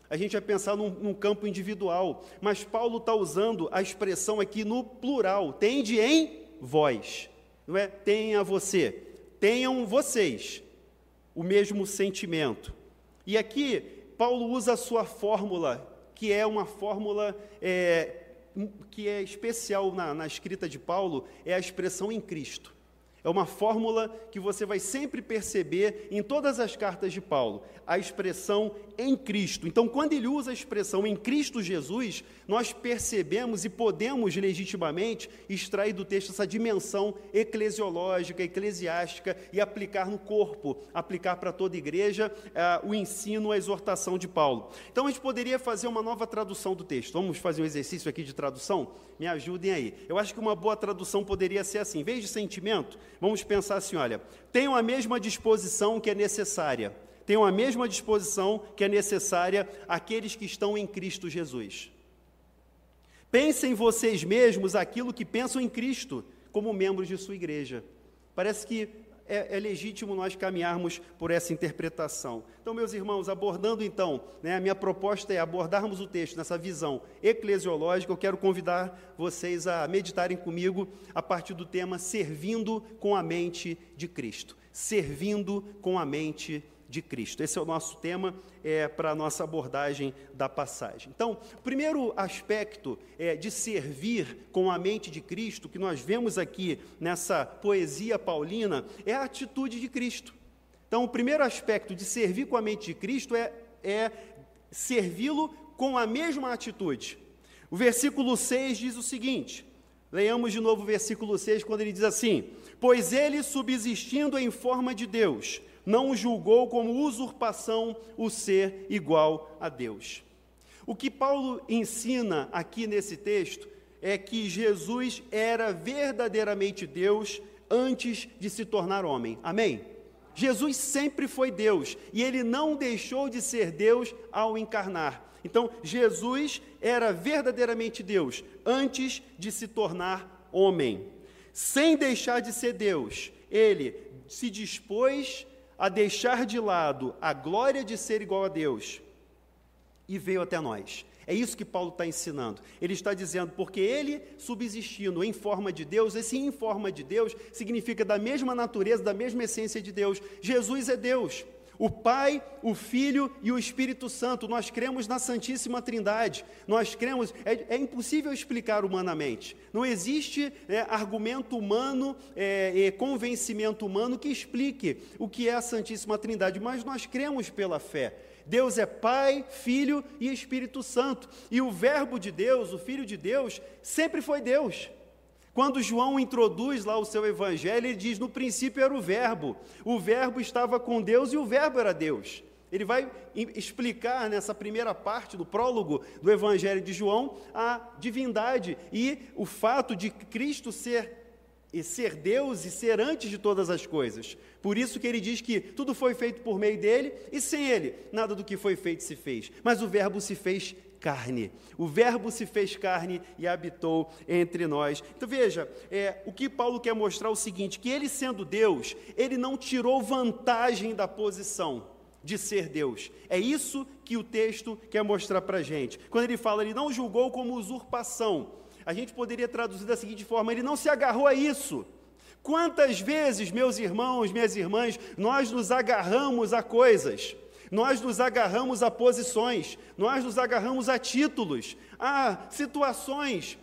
a 0.08 0.16
gente 0.16 0.32
vai 0.32 0.40
pensar 0.40 0.76
num, 0.76 0.90
num 0.90 1.14
campo 1.14 1.46
individual, 1.46 2.24
mas 2.40 2.62
Paulo 2.62 2.98
está 2.98 3.14
usando 3.14 3.68
a 3.72 3.80
expressão 3.80 4.40
aqui 4.40 4.64
no 4.64 4.84
plural, 4.84 5.52
tende 5.52 5.98
em 5.98 6.44
vós, 6.60 7.28
não 7.66 7.76
é? 7.76 7.86
Tenha 7.86 8.44
você, 8.44 9.02
tenham 9.40 9.86
vocês 9.86 10.62
o 11.34 11.42
mesmo 11.42 11.86
sentimento. 11.86 12.74
E 13.26 13.38
aqui, 13.38 13.80
Paulo 14.18 14.46
usa 14.50 14.74
a 14.74 14.76
sua 14.76 15.04
fórmula, 15.04 15.90
que 16.14 16.32
é 16.32 16.46
uma 16.46 16.66
fórmula 16.66 17.36
é, 17.60 18.24
que 18.90 19.08
é 19.08 19.22
especial 19.22 19.92
na, 19.92 20.14
na 20.14 20.26
escrita 20.26 20.68
de 20.68 20.78
Paulo, 20.78 21.26
é 21.44 21.54
a 21.54 21.58
expressão 21.58 22.12
em 22.12 22.20
Cristo. 22.20 22.73
É 23.24 23.28
uma 23.30 23.46
fórmula 23.46 24.14
que 24.30 24.38
você 24.38 24.66
vai 24.66 24.78
sempre 24.78 25.22
perceber 25.22 26.08
em 26.10 26.22
todas 26.22 26.60
as 26.60 26.76
cartas 26.76 27.10
de 27.10 27.22
Paulo, 27.22 27.62
a 27.86 27.98
expressão 27.98 28.74
em 28.98 29.16
Cristo. 29.16 29.66
Então, 29.66 29.88
quando 29.88 30.12
ele 30.12 30.28
usa 30.28 30.50
a 30.50 30.54
expressão 30.54 31.06
em 31.06 31.16
Cristo 31.16 31.62
Jesus, 31.62 32.22
nós 32.46 32.70
percebemos 32.72 33.64
e 33.64 33.70
podemos 33.70 34.36
legitimamente 34.36 35.30
extrair 35.48 35.94
do 35.94 36.04
texto 36.04 36.30
essa 36.30 36.46
dimensão 36.46 37.14
eclesiológica, 37.32 38.42
eclesiástica 38.42 39.36
e 39.50 39.58
aplicar 39.58 40.06
no 40.06 40.18
corpo, 40.18 40.76
aplicar 40.92 41.36
para 41.36 41.50
toda 41.50 41.76
a 41.76 41.78
igreja 41.78 42.30
uh, 42.48 42.86
o 42.86 42.94
ensino, 42.94 43.52
a 43.52 43.56
exortação 43.56 44.18
de 44.18 44.28
Paulo. 44.28 44.70
Então, 44.92 45.06
a 45.06 45.10
gente 45.10 45.20
poderia 45.20 45.58
fazer 45.58 45.86
uma 45.86 46.02
nova 46.02 46.26
tradução 46.26 46.74
do 46.74 46.84
texto. 46.84 47.14
Vamos 47.14 47.38
fazer 47.38 47.62
um 47.62 47.64
exercício 47.64 48.08
aqui 48.08 48.22
de 48.22 48.34
tradução? 48.34 48.92
Me 49.18 49.26
ajudem 49.26 49.72
aí. 49.72 49.94
Eu 50.08 50.18
acho 50.18 50.34
que 50.34 50.40
uma 50.40 50.54
boa 50.54 50.76
tradução 50.76 51.24
poderia 51.24 51.64
ser 51.64 51.78
assim: 51.78 52.00
em 52.00 52.04
vez 52.04 52.20
de 52.20 52.28
sentimento, 52.28 52.98
vamos 53.20 53.42
pensar 53.42 53.76
assim: 53.76 53.96
olha, 53.96 54.20
tenham 54.52 54.74
a 54.74 54.82
mesma 54.82 55.18
disposição 55.18 56.00
que 56.00 56.10
é 56.10 56.14
necessária, 56.14 56.94
tenham 57.26 57.44
a 57.44 57.52
mesma 57.52 57.88
disposição 57.88 58.62
que 58.76 58.84
é 58.84 58.88
necessária 58.88 59.68
aqueles 59.88 60.36
que 60.36 60.44
estão 60.44 60.76
em 60.76 60.86
Cristo 60.86 61.28
Jesus. 61.28 61.90
Pensem 63.30 63.74
vocês 63.74 64.22
mesmos 64.22 64.76
aquilo 64.76 65.12
que 65.12 65.24
pensam 65.24 65.60
em 65.60 65.68
Cristo, 65.68 66.24
como 66.52 66.72
membros 66.72 67.08
de 67.08 67.18
sua 67.18 67.34
igreja. 67.34 67.82
Parece 68.34 68.66
que 68.66 68.88
é, 69.26 69.56
é, 69.56 69.60
legítimo 69.60 70.14
nós 70.14 70.36
caminharmos 70.36 71.00
por 71.18 71.30
essa 71.30 71.52
interpretação. 71.52 72.44
Então, 72.60 72.74
meus 72.74 72.92
irmãos, 72.92 73.28
abordando 73.28 73.82
então, 73.82 74.22
né, 74.42 74.56
a 74.56 74.60
minha 74.60 74.74
proposta 74.74 75.32
é 75.32 75.38
abordarmos 75.38 76.00
o 76.00 76.06
texto 76.06 76.36
nessa 76.36 76.58
visão 76.58 77.02
eclesiológica. 77.22 78.12
Eu 78.12 78.16
quero 78.16 78.36
convidar 78.36 79.14
vocês 79.16 79.66
a 79.66 79.86
meditarem 79.88 80.36
comigo 80.36 80.88
a 81.14 81.22
partir 81.22 81.54
do 81.54 81.64
tema 81.64 81.98
servindo 81.98 82.82
com 83.00 83.16
a 83.16 83.22
mente 83.22 83.78
de 83.96 84.08
Cristo. 84.08 84.56
Servindo 84.72 85.62
com 85.80 85.98
a 85.98 86.04
mente 86.04 86.64
de 86.94 87.02
Cristo. 87.02 87.42
Esse 87.42 87.58
é 87.58 87.60
o 87.60 87.64
nosso 87.64 87.96
tema 87.96 88.34
é, 88.62 88.86
para 88.86 89.10
a 89.10 89.14
nossa 89.14 89.42
abordagem 89.42 90.14
da 90.32 90.48
passagem. 90.48 91.12
Então, 91.14 91.38
o 91.58 91.62
primeiro 91.62 92.14
aspecto 92.16 92.96
é, 93.18 93.34
de 93.34 93.50
servir 93.50 94.46
com 94.52 94.70
a 94.70 94.78
mente 94.78 95.10
de 95.10 95.20
Cristo, 95.20 95.68
que 95.68 95.78
nós 95.78 96.00
vemos 96.00 96.38
aqui 96.38 96.78
nessa 97.00 97.44
poesia 97.44 98.16
paulina, 98.18 98.84
é 99.04 99.12
a 99.12 99.24
atitude 99.24 99.80
de 99.80 99.88
Cristo. 99.88 100.32
Então, 100.86 101.02
o 101.02 101.08
primeiro 101.08 101.42
aspecto 101.42 101.94
de 101.94 102.04
servir 102.04 102.46
com 102.46 102.56
a 102.56 102.62
mente 102.62 102.86
de 102.86 102.94
Cristo 102.94 103.34
é, 103.34 103.52
é 103.82 104.12
servi-lo 104.70 105.48
com 105.76 105.98
a 105.98 106.06
mesma 106.06 106.52
atitude. 106.52 107.18
O 107.68 107.76
versículo 107.76 108.36
6 108.36 108.78
diz 108.78 108.96
o 108.96 109.02
seguinte: 109.02 109.66
leiamos 110.12 110.52
de 110.52 110.60
novo 110.60 110.82
o 110.82 110.86
versículo 110.86 111.36
6, 111.36 111.64
quando 111.64 111.80
ele 111.80 111.92
diz 111.92 112.04
assim: 112.04 112.44
Pois 112.78 113.12
ele, 113.12 113.42
subsistindo 113.42 114.38
em 114.38 114.52
forma 114.52 114.94
de 114.94 115.06
Deus, 115.06 115.60
não 115.84 116.14
julgou 116.16 116.68
como 116.68 117.04
usurpação 117.04 117.96
o 118.16 118.30
ser 118.30 118.86
igual 118.88 119.56
a 119.60 119.68
Deus. 119.68 120.22
O 120.86 120.94
que 120.94 121.10
Paulo 121.10 121.62
ensina 121.68 122.48
aqui 122.52 122.86
nesse 122.86 123.16
texto 123.16 123.68
é 124.02 124.18
que 124.18 124.48
Jesus 124.50 125.22
era 125.30 125.72
verdadeiramente 125.72 126.86
Deus 126.86 127.40
antes 127.70 128.28
de 128.38 128.50
se 128.50 128.64
tornar 128.64 129.04
homem. 129.04 129.38
Amém? 129.42 129.84
Jesus 130.34 130.76
sempre 130.76 131.28
foi 131.28 131.50
Deus 131.50 131.96
e 132.12 132.22
ele 132.22 132.42
não 132.42 132.76
deixou 132.76 133.28
de 133.28 133.40
ser 133.40 133.70
Deus 133.70 134.14
ao 134.30 134.58
encarnar. 134.58 135.22
Então, 135.44 135.70
Jesus 135.82 136.60
era 136.80 137.12
verdadeiramente 137.12 138.02
Deus 138.02 138.42
antes 138.64 139.22
de 139.38 139.52
se 139.52 139.68
tornar 139.68 140.48
homem. 140.50 141.06
Sem 141.52 141.96
deixar 141.96 142.40
de 142.40 142.52
ser 142.52 142.72
Deus, 142.72 143.30
ele 143.50 143.94
se 144.26 144.50
dispôs 144.50 145.46
a 145.78 145.88
deixar 145.88 146.46
de 146.46 146.58
lado 146.58 147.14
a 147.20 147.32
glória 147.32 147.84
de 147.84 147.96
ser 147.96 148.22
igual 148.22 148.44
a 148.44 148.48
Deus 148.48 149.00
e 150.08 150.18
veio 150.18 150.42
até 150.42 150.60
nós. 150.60 151.04
É 151.26 151.34
isso 151.34 151.56
que 151.56 151.64
Paulo 151.64 151.88
está 151.88 152.06
ensinando. 152.06 152.60
Ele 152.80 152.92
está 152.92 153.14
dizendo, 153.14 153.52
porque 153.56 153.80
ele 153.80 154.22
subsistindo 154.36 155.24
em 155.24 155.32
forma 155.32 155.72
de 155.72 155.84
Deus, 155.84 156.14
esse 156.14 156.36
em 156.36 156.52
forma 156.52 156.92
de 156.92 157.02
Deus 157.02 157.34
significa 157.52 158.04
da 158.04 158.18
mesma 158.18 158.54
natureza, 158.54 159.02
da 159.02 159.14
mesma 159.14 159.44
essência 159.44 159.80
de 159.80 159.90
Deus. 159.90 160.20
Jesus 160.40 160.88
é 160.88 160.96
Deus. 160.96 161.44
O 161.78 161.90
Pai, 161.90 162.42
o 162.62 162.74
Filho 162.74 163.30
e 163.42 163.50
o 163.50 163.58
Espírito 163.58 164.08
Santo, 164.08 164.46
nós 164.46 164.70
cremos 164.70 165.08
na 165.08 165.18
Santíssima 165.18 165.82
Trindade, 165.82 166.44
nós 166.66 166.94
cremos, 166.94 167.34
é, 167.44 167.74
é 167.74 167.76
impossível 167.76 168.32
explicar 168.32 168.84
humanamente, 168.84 169.56
não 169.72 169.84
existe 169.84 170.52
é, 170.68 170.80
argumento 170.88 171.58
humano, 171.58 172.16
é, 172.36 172.90
convencimento 172.92 173.84
humano 173.84 174.18
que 174.18 174.28
explique 174.28 174.98
o 175.18 175.28
que 175.28 175.48
é 175.48 175.54
a 175.54 175.60
Santíssima 175.60 176.16
Trindade, 176.16 176.60
mas 176.60 176.84
nós 176.84 177.06
cremos 177.06 177.50
pela 177.50 177.78
fé. 177.78 178.14
Deus 178.46 178.76
é 178.78 178.86
Pai, 178.86 179.44
Filho 179.48 180.04
e 180.20 180.30
Espírito 180.30 180.82
Santo, 180.82 181.28
e 181.50 181.60
o 181.60 181.70
Verbo 181.70 182.18
de 182.18 182.30
Deus, 182.30 182.72
o 182.72 182.78
Filho 182.78 183.06
de 183.06 183.16
Deus, 183.16 183.60
sempre 183.82 184.20
foi 184.20 184.40
Deus. 184.40 184.90
Quando 185.54 185.80
João 185.80 186.18
introduz 186.18 186.84
lá 186.84 186.98
o 186.98 187.04
seu 187.04 187.24
evangelho, 187.24 187.86
ele 187.86 187.96
diz: 187.96 188.18
no 188.18 188.28
princípio 188.28 188.82
era 188.82 188.92
o 188.92 189.00
Verbo, 189.00 189.56
o 189.84 189.98
Verbo 190.00 190.40
estava 190.40 190.80
com 190.80 191.00
Deus 191.00 191.32
e 191.32 191.36
o 191.36 191.46
Verbo 191.46 191.78
era 191.78 191.94
Deus. 191.94 192.42
Ele 192.72 192.84
vai 192.84 193.08
explicar 193.54 194.28
nessa 194.28 194.52
primeira 194.52 194.92
parte 194.92 195.36
do 195.36 195.46
prólogo 195.46 196.02
do 196.20 196.32
Evangelho 196.32 196.80
de 196.80 196.92
João 196.92 197.36
a 197.54 197.80
divindade 198.00 198.76
e 198.92 199.16
o 199.36 199.46
fato 199.46 199.94
de 199.94 200.10
Cristo 200.10 200.72
ser 200.72 201.22
e 201.72 201.84
ser 201.84 202.16
Deus 202.16 202.64
e 202.64 202.72
ser 202.72 203.00
antes 203.00 203.30
de 203.30 203.38
todas 203.38 203.70
as 203.70 203.86
coisas. 203.86 204.36
Por 204.60 204.76
isso 204.76 204.98
que 204.98 205.06
ele 205.06 205.20
diz 205.20 205.40
que 205.40 205.60
tudo 205.60 205.94
foi 205.94 206.14
feito 206.14 206.40
por 206.40 206.58
meio 206.58 206.80
dele 206.80 207.12
e 207.30 207.40
sem 207.40 207.68
ele 207.68 207.94
nada 208.10 208.34
do 208.34 208.44
que 208.44 208.56
foi 208.56 208.74
feito 208.74 209.04
se 209.04 209.14
fez. 209.14 209.52
Mas 209.62 209.80
o 209.80 209.86
Verbo 209.86 210.20
se 210.20 210.34
fez 210.34 210.74
carne. 211.04 211.52
O 211.76 211.86
Verbo 211.86 212.30
se 212.30 212.46
fez 212.46 212.74
carne 212.76 213.20
e 213.38 213.46
habitou 213.46 214.10
entre 214.26 214.66
nós. 214.66 215.04
Então 215.14 215.28
veja, 215.28 215.70
é, 215.90 216.22
o 216.24 216.32
que 216.32 216.48
Paulo 216.48 216.80
quer 216.80 216.94
mostrar 216.94 217.28
é 217.28 217.30
o 217.30 217.36
seguinte: 217.36 217.78
que 217.78 217.90
ele 217.90 218.08
sendo 218.08 218.42
Deus, 218.42 218.96
ele 219.14 219.36
não 219.36 219.54
tirou 219.58 220.00
vantagem 220.00 220.94
da 220.94 221.06
posição 221.06 221.88
de 222.22 222.38
ser 222.38 222.70
Deus. 222.70 223.12
É 223.28 223.38
isso 223.38 223.86
que 224.02 224.16
o 224.16 224.24
texto 224.24 224.78
quer 224.90 225.02
mostrar 225.02 225.42
para 225.42 225.58
a 225.58 225.62
gente. 225.62 225.98
Quando 226.08 226.24
ele 226.24 226.38
fala, 226.38 226.64
ele 226.64 226.72
não 226.72 226.90
julgou 226.90 227.30
como 227.30 227.54
usurpação. 227.54 228.52
A 228.86 228.94
gente 228.94 229.12
poderia 229.12 229.46
traduzir 229.46 229.84
da 229.84 229.98
seguinte 229.98 230.24
forma: 230.24 230.52
ele 230.52 230.62
não 230.62 230.74
se 230.74 230.88
agarrou 230.88 231.26
a 231.26 231.34
isso. 231.34 231.84
Quantas 232.42 232.98
vezes, 232.98 233.50
meus 233.50 233.78
irmãos, 233.78 234.32
minhas 234.32 234.56
irmãs, 234.56 234.98
nós 235.18 235.50
nos 235.50 235.70
agarramos 235.70 236.54
a 236.54 236.62
coisas 236.62 237.36
nós 237.70 238.00
nos 238.00 238.20
agarramos 238.20 238.82
a 238.82 238.90
posições, 238.90 239.78
nós 239.96 240.24
nos 240.24 240.38
agarramos 240.38 240.88
a 240.88 240.98
títulos, 240.98 241.76
a 241.98 242.38
situações. 242.50 243.58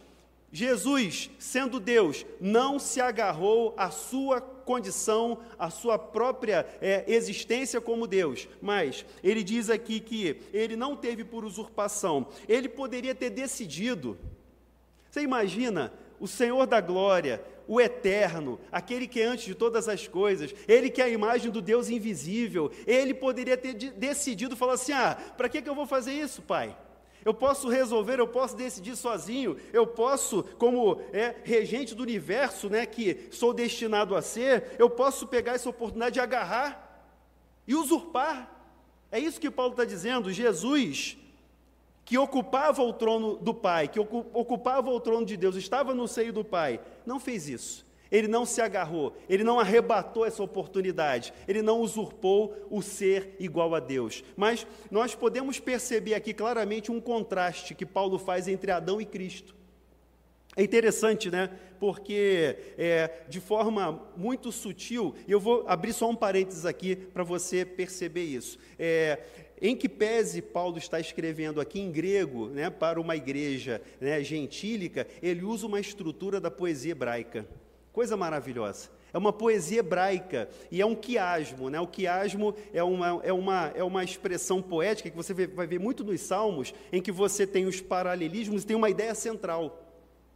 Jesus, 0.51 1.29
sendo 1.39 1.79
Deus, 1.79 2.25
não 2.39 2.77
se 2.77 2.99
agarrou 2.99 3.73
à 3.77 3.89
sua 3.89 4.41
condição, 4.41 5.39
à 5.57 5.69
sua 5.69 5.97
própria 5.97 6.65
é, 6.81 7.05
existência 7.07 7.79
como 7.79 8.05
Deus, 8.05 8.47
mas 8.61 9.05
ele 9.23 9.43
diz 9.43 9.69
aqui 9.69 9.99
que 9.99 10.41
ele 10.53 10.75
não 10.75 10.95
teve 10.95 11.23
por 11.23 11.45
usurpação, 11.45 12.27
ele 12.49 12.67
poderia 12.67 13.15
ter 13.15 13.29
decidido. 13.29 14.17
Você 15.09 15.21
imagina 15.21 15.91
o 16.19 16.27
Senhor 16.27 16.67
da 16.67 16.79
glória, 16.79 17.43
o 17.71 17.79
eterno, 17.79 18.59
aquele 18.69 19.07
que 19.07 19.21
é 19.21 19.23
antes 19.23 19.45
de 19.45 19.55
todas 19.55 19.87
as 19.87 20.05
coisas, 20.05 20.53
ele 20.67 20.89
que 20.89 21.01
é 21.01 21.05
a 21.05 21.09
imagem 21.09 21.49
do 21.49 21.61
Deus 21.61 21.89
invisível, 21.89 22.69
ele 22.85 23.13
poderia 23.13 23.55
ter 23.55 23.73
decidido 23.73 24.57
falar 24.57 24.73
assim: 24.73 24.91
ah, 24.91 25.17
para 25.37 25.47
que, 25.47 25.61
que 25.61 25.69
eu 25.69 25.73
vou 25.73 25.87
fazer 25.87 26.11
isso, 26.11 26.41
pai? 26.41 26.77
Eu 27.23 27.33
posso 27.33 27.69
resolver, 27.69 28.19
eu 28.19 28.27
posso 28.27 28.57
decidir 28.57 28.97
sozinho, 28.97 29.55
eu 29.71 29.87
posso, 29.87 30.43
como 30.57 30.99
é, 31.13 31.33
regente 31.45 31.95
do 31.95 32.03
universo, 32.03 32.69
né, 32.69 32.85
que 32.85 33.29
sou 33.31 33.53
destinado 33.53 34.17
a 34.17 34.21
ser, 34.21 34.75
eu 34.77 34.89
posso 34.89 35.25
pegar 35.25 35.53
essa 35.53 35.69
oportunidade 35.69 36.15
de 36.15 36.19
agarrar 36.19 37.07
e 37.65 37.73
usurpar. 37.73 38.53
É 39.09 39.17
isso 39.17 39.39
que 39.39 39.49
Paulo 39.49 39.71
está 39.71 39.85
dizendo. 39.85 40.29
Jesus 40.29 41.17
que 42.03 42.17
ocupava 42.17 42.81
o 42.81 42.93
trono 42.93 43.37
do 43.37 43.53
Pai, 43.53 43.87
que 43.87 43.99
ocupava 43.99 44.89
o 44.89 44.99
trono 44.99 45.25
de 45.25 45.37
Deus, 45.37 45.55
estava 45.55 45.93
no 45.93 46.07
seio 46.07 46.33
do 46.33 46.43
Pai, 46.43 46.79
não 47.05 47.19
fez 47.19 47.47
isso. 47.47 47.85
Ele 48.11 48.27
não 48.27 48.45
se 48.45 48.61
agarrou, 48.61 49.15
ele 49.29 49.41
não 49.41 49.57
arrebatou 49.57 50.25
essa 50.25 50.43
oportunidade, 50.43 51.33
ele 51.47 51.61
não 51.61 51.79
usurpou 51.79 52.67
o 52.69 52.81
ser 52.81 53.37
igual 53.39 53.73
a 53.73 53.79
Deus. 53.79 54.21
Mas 54.35 54.67
nós 54.91 55.15
podemos 55.15 55.59
perceber 55.59 56.13
aqui 56.13 56.33
claramente 56.33 56.91
um 56.91 56.99
contraste 56.99 57.73
que 57.73 57.85
Paulo 57.85 58.19
faz 58.19 58.49
entre 58.49 58.69
Adão 58.69 58.99
e 58.99 59.05
Cristo. 59.05 59.55
É 60.57 60.63
interessante, 60.63 61.31
né? 61.31 61.49
Porque 61.79 62.57
é, 62.77 63.23
de 63.29 63.39
forma 63.39 64.03
muito 64.17 64.51
sutil, 64.51 65.15
e 65.25 65.31
eu 65.31 65.39
vou 65.39 65.63
abrir 65.65 65.93
só 65.93 66.09
um 66.09 66.15
parênteses 66.15 66.65
aqui 66.65 66.97
para 66.97 67.23
você 67.23 67.63
perceber 67.63 68.25
isso. 68.25 68.59
É, 68.77 69.19
em 69.61 69.75
que 69.75 69.87
pese 69.87 70.41
Paulo 70.41 70.77
está 70.77 70.99
escrevendo 70.99 71.61
aqui 71.61 71.79
em 71.79 71.91
grego, 71.91 72.47
né, 72.47 72.69
para 72.69 72.99
uma 72.99 73.15
igreja 73.15 73.81
né, 73.99 74.23
gentílica, 74.23 75.07
ele 75.21 75.43
usa 75.43 75.67
uma 75.67 75.79
estrutura 75.79 76.41
da 76.41 76.49
poesia 76.49 76.93
hebraica. 76.93 77.45
Coisa 77.93 78.17
maravilhosa. 78.17 78.89
É 79.13 79.17
uma 79.17 79.33
poesia 79.33 79.79
hebraica 79.79 80.49
e 80.71 80.81
é 80.81 80.85
um 80.85 80.95
quiasmo. 80.95 81.69
Né? 81.69 81.79
O 81.79 81.87
quiasmo 81.87 82.55
é 82.73 82.81
uma, 82.81 83.21
é, 83.23 83.33
uma, 83.33 83.71
é 83.75 83.83
uma 83.83 84.03
expressão 84.03 84.61
poética 84.61 85.09
que 85.09 85.15
você 85.15 85.33
vai 85.33 85.67
ver 85.67 85.79
muito 85.79 86.03
nos 86.03 86.21
salmos, 86.21 86.73
em 86.91 87.01
que 87.01 87.11
você 87.11 87.45
tem 87.45 87.65
os 87.65 87.81
paralelismos 87.81 88.63
e 88.63 88.67
tem 88.67 88.75
uma 88.75 88.89
ideia 88.89 89.13
central. 89.13 89.85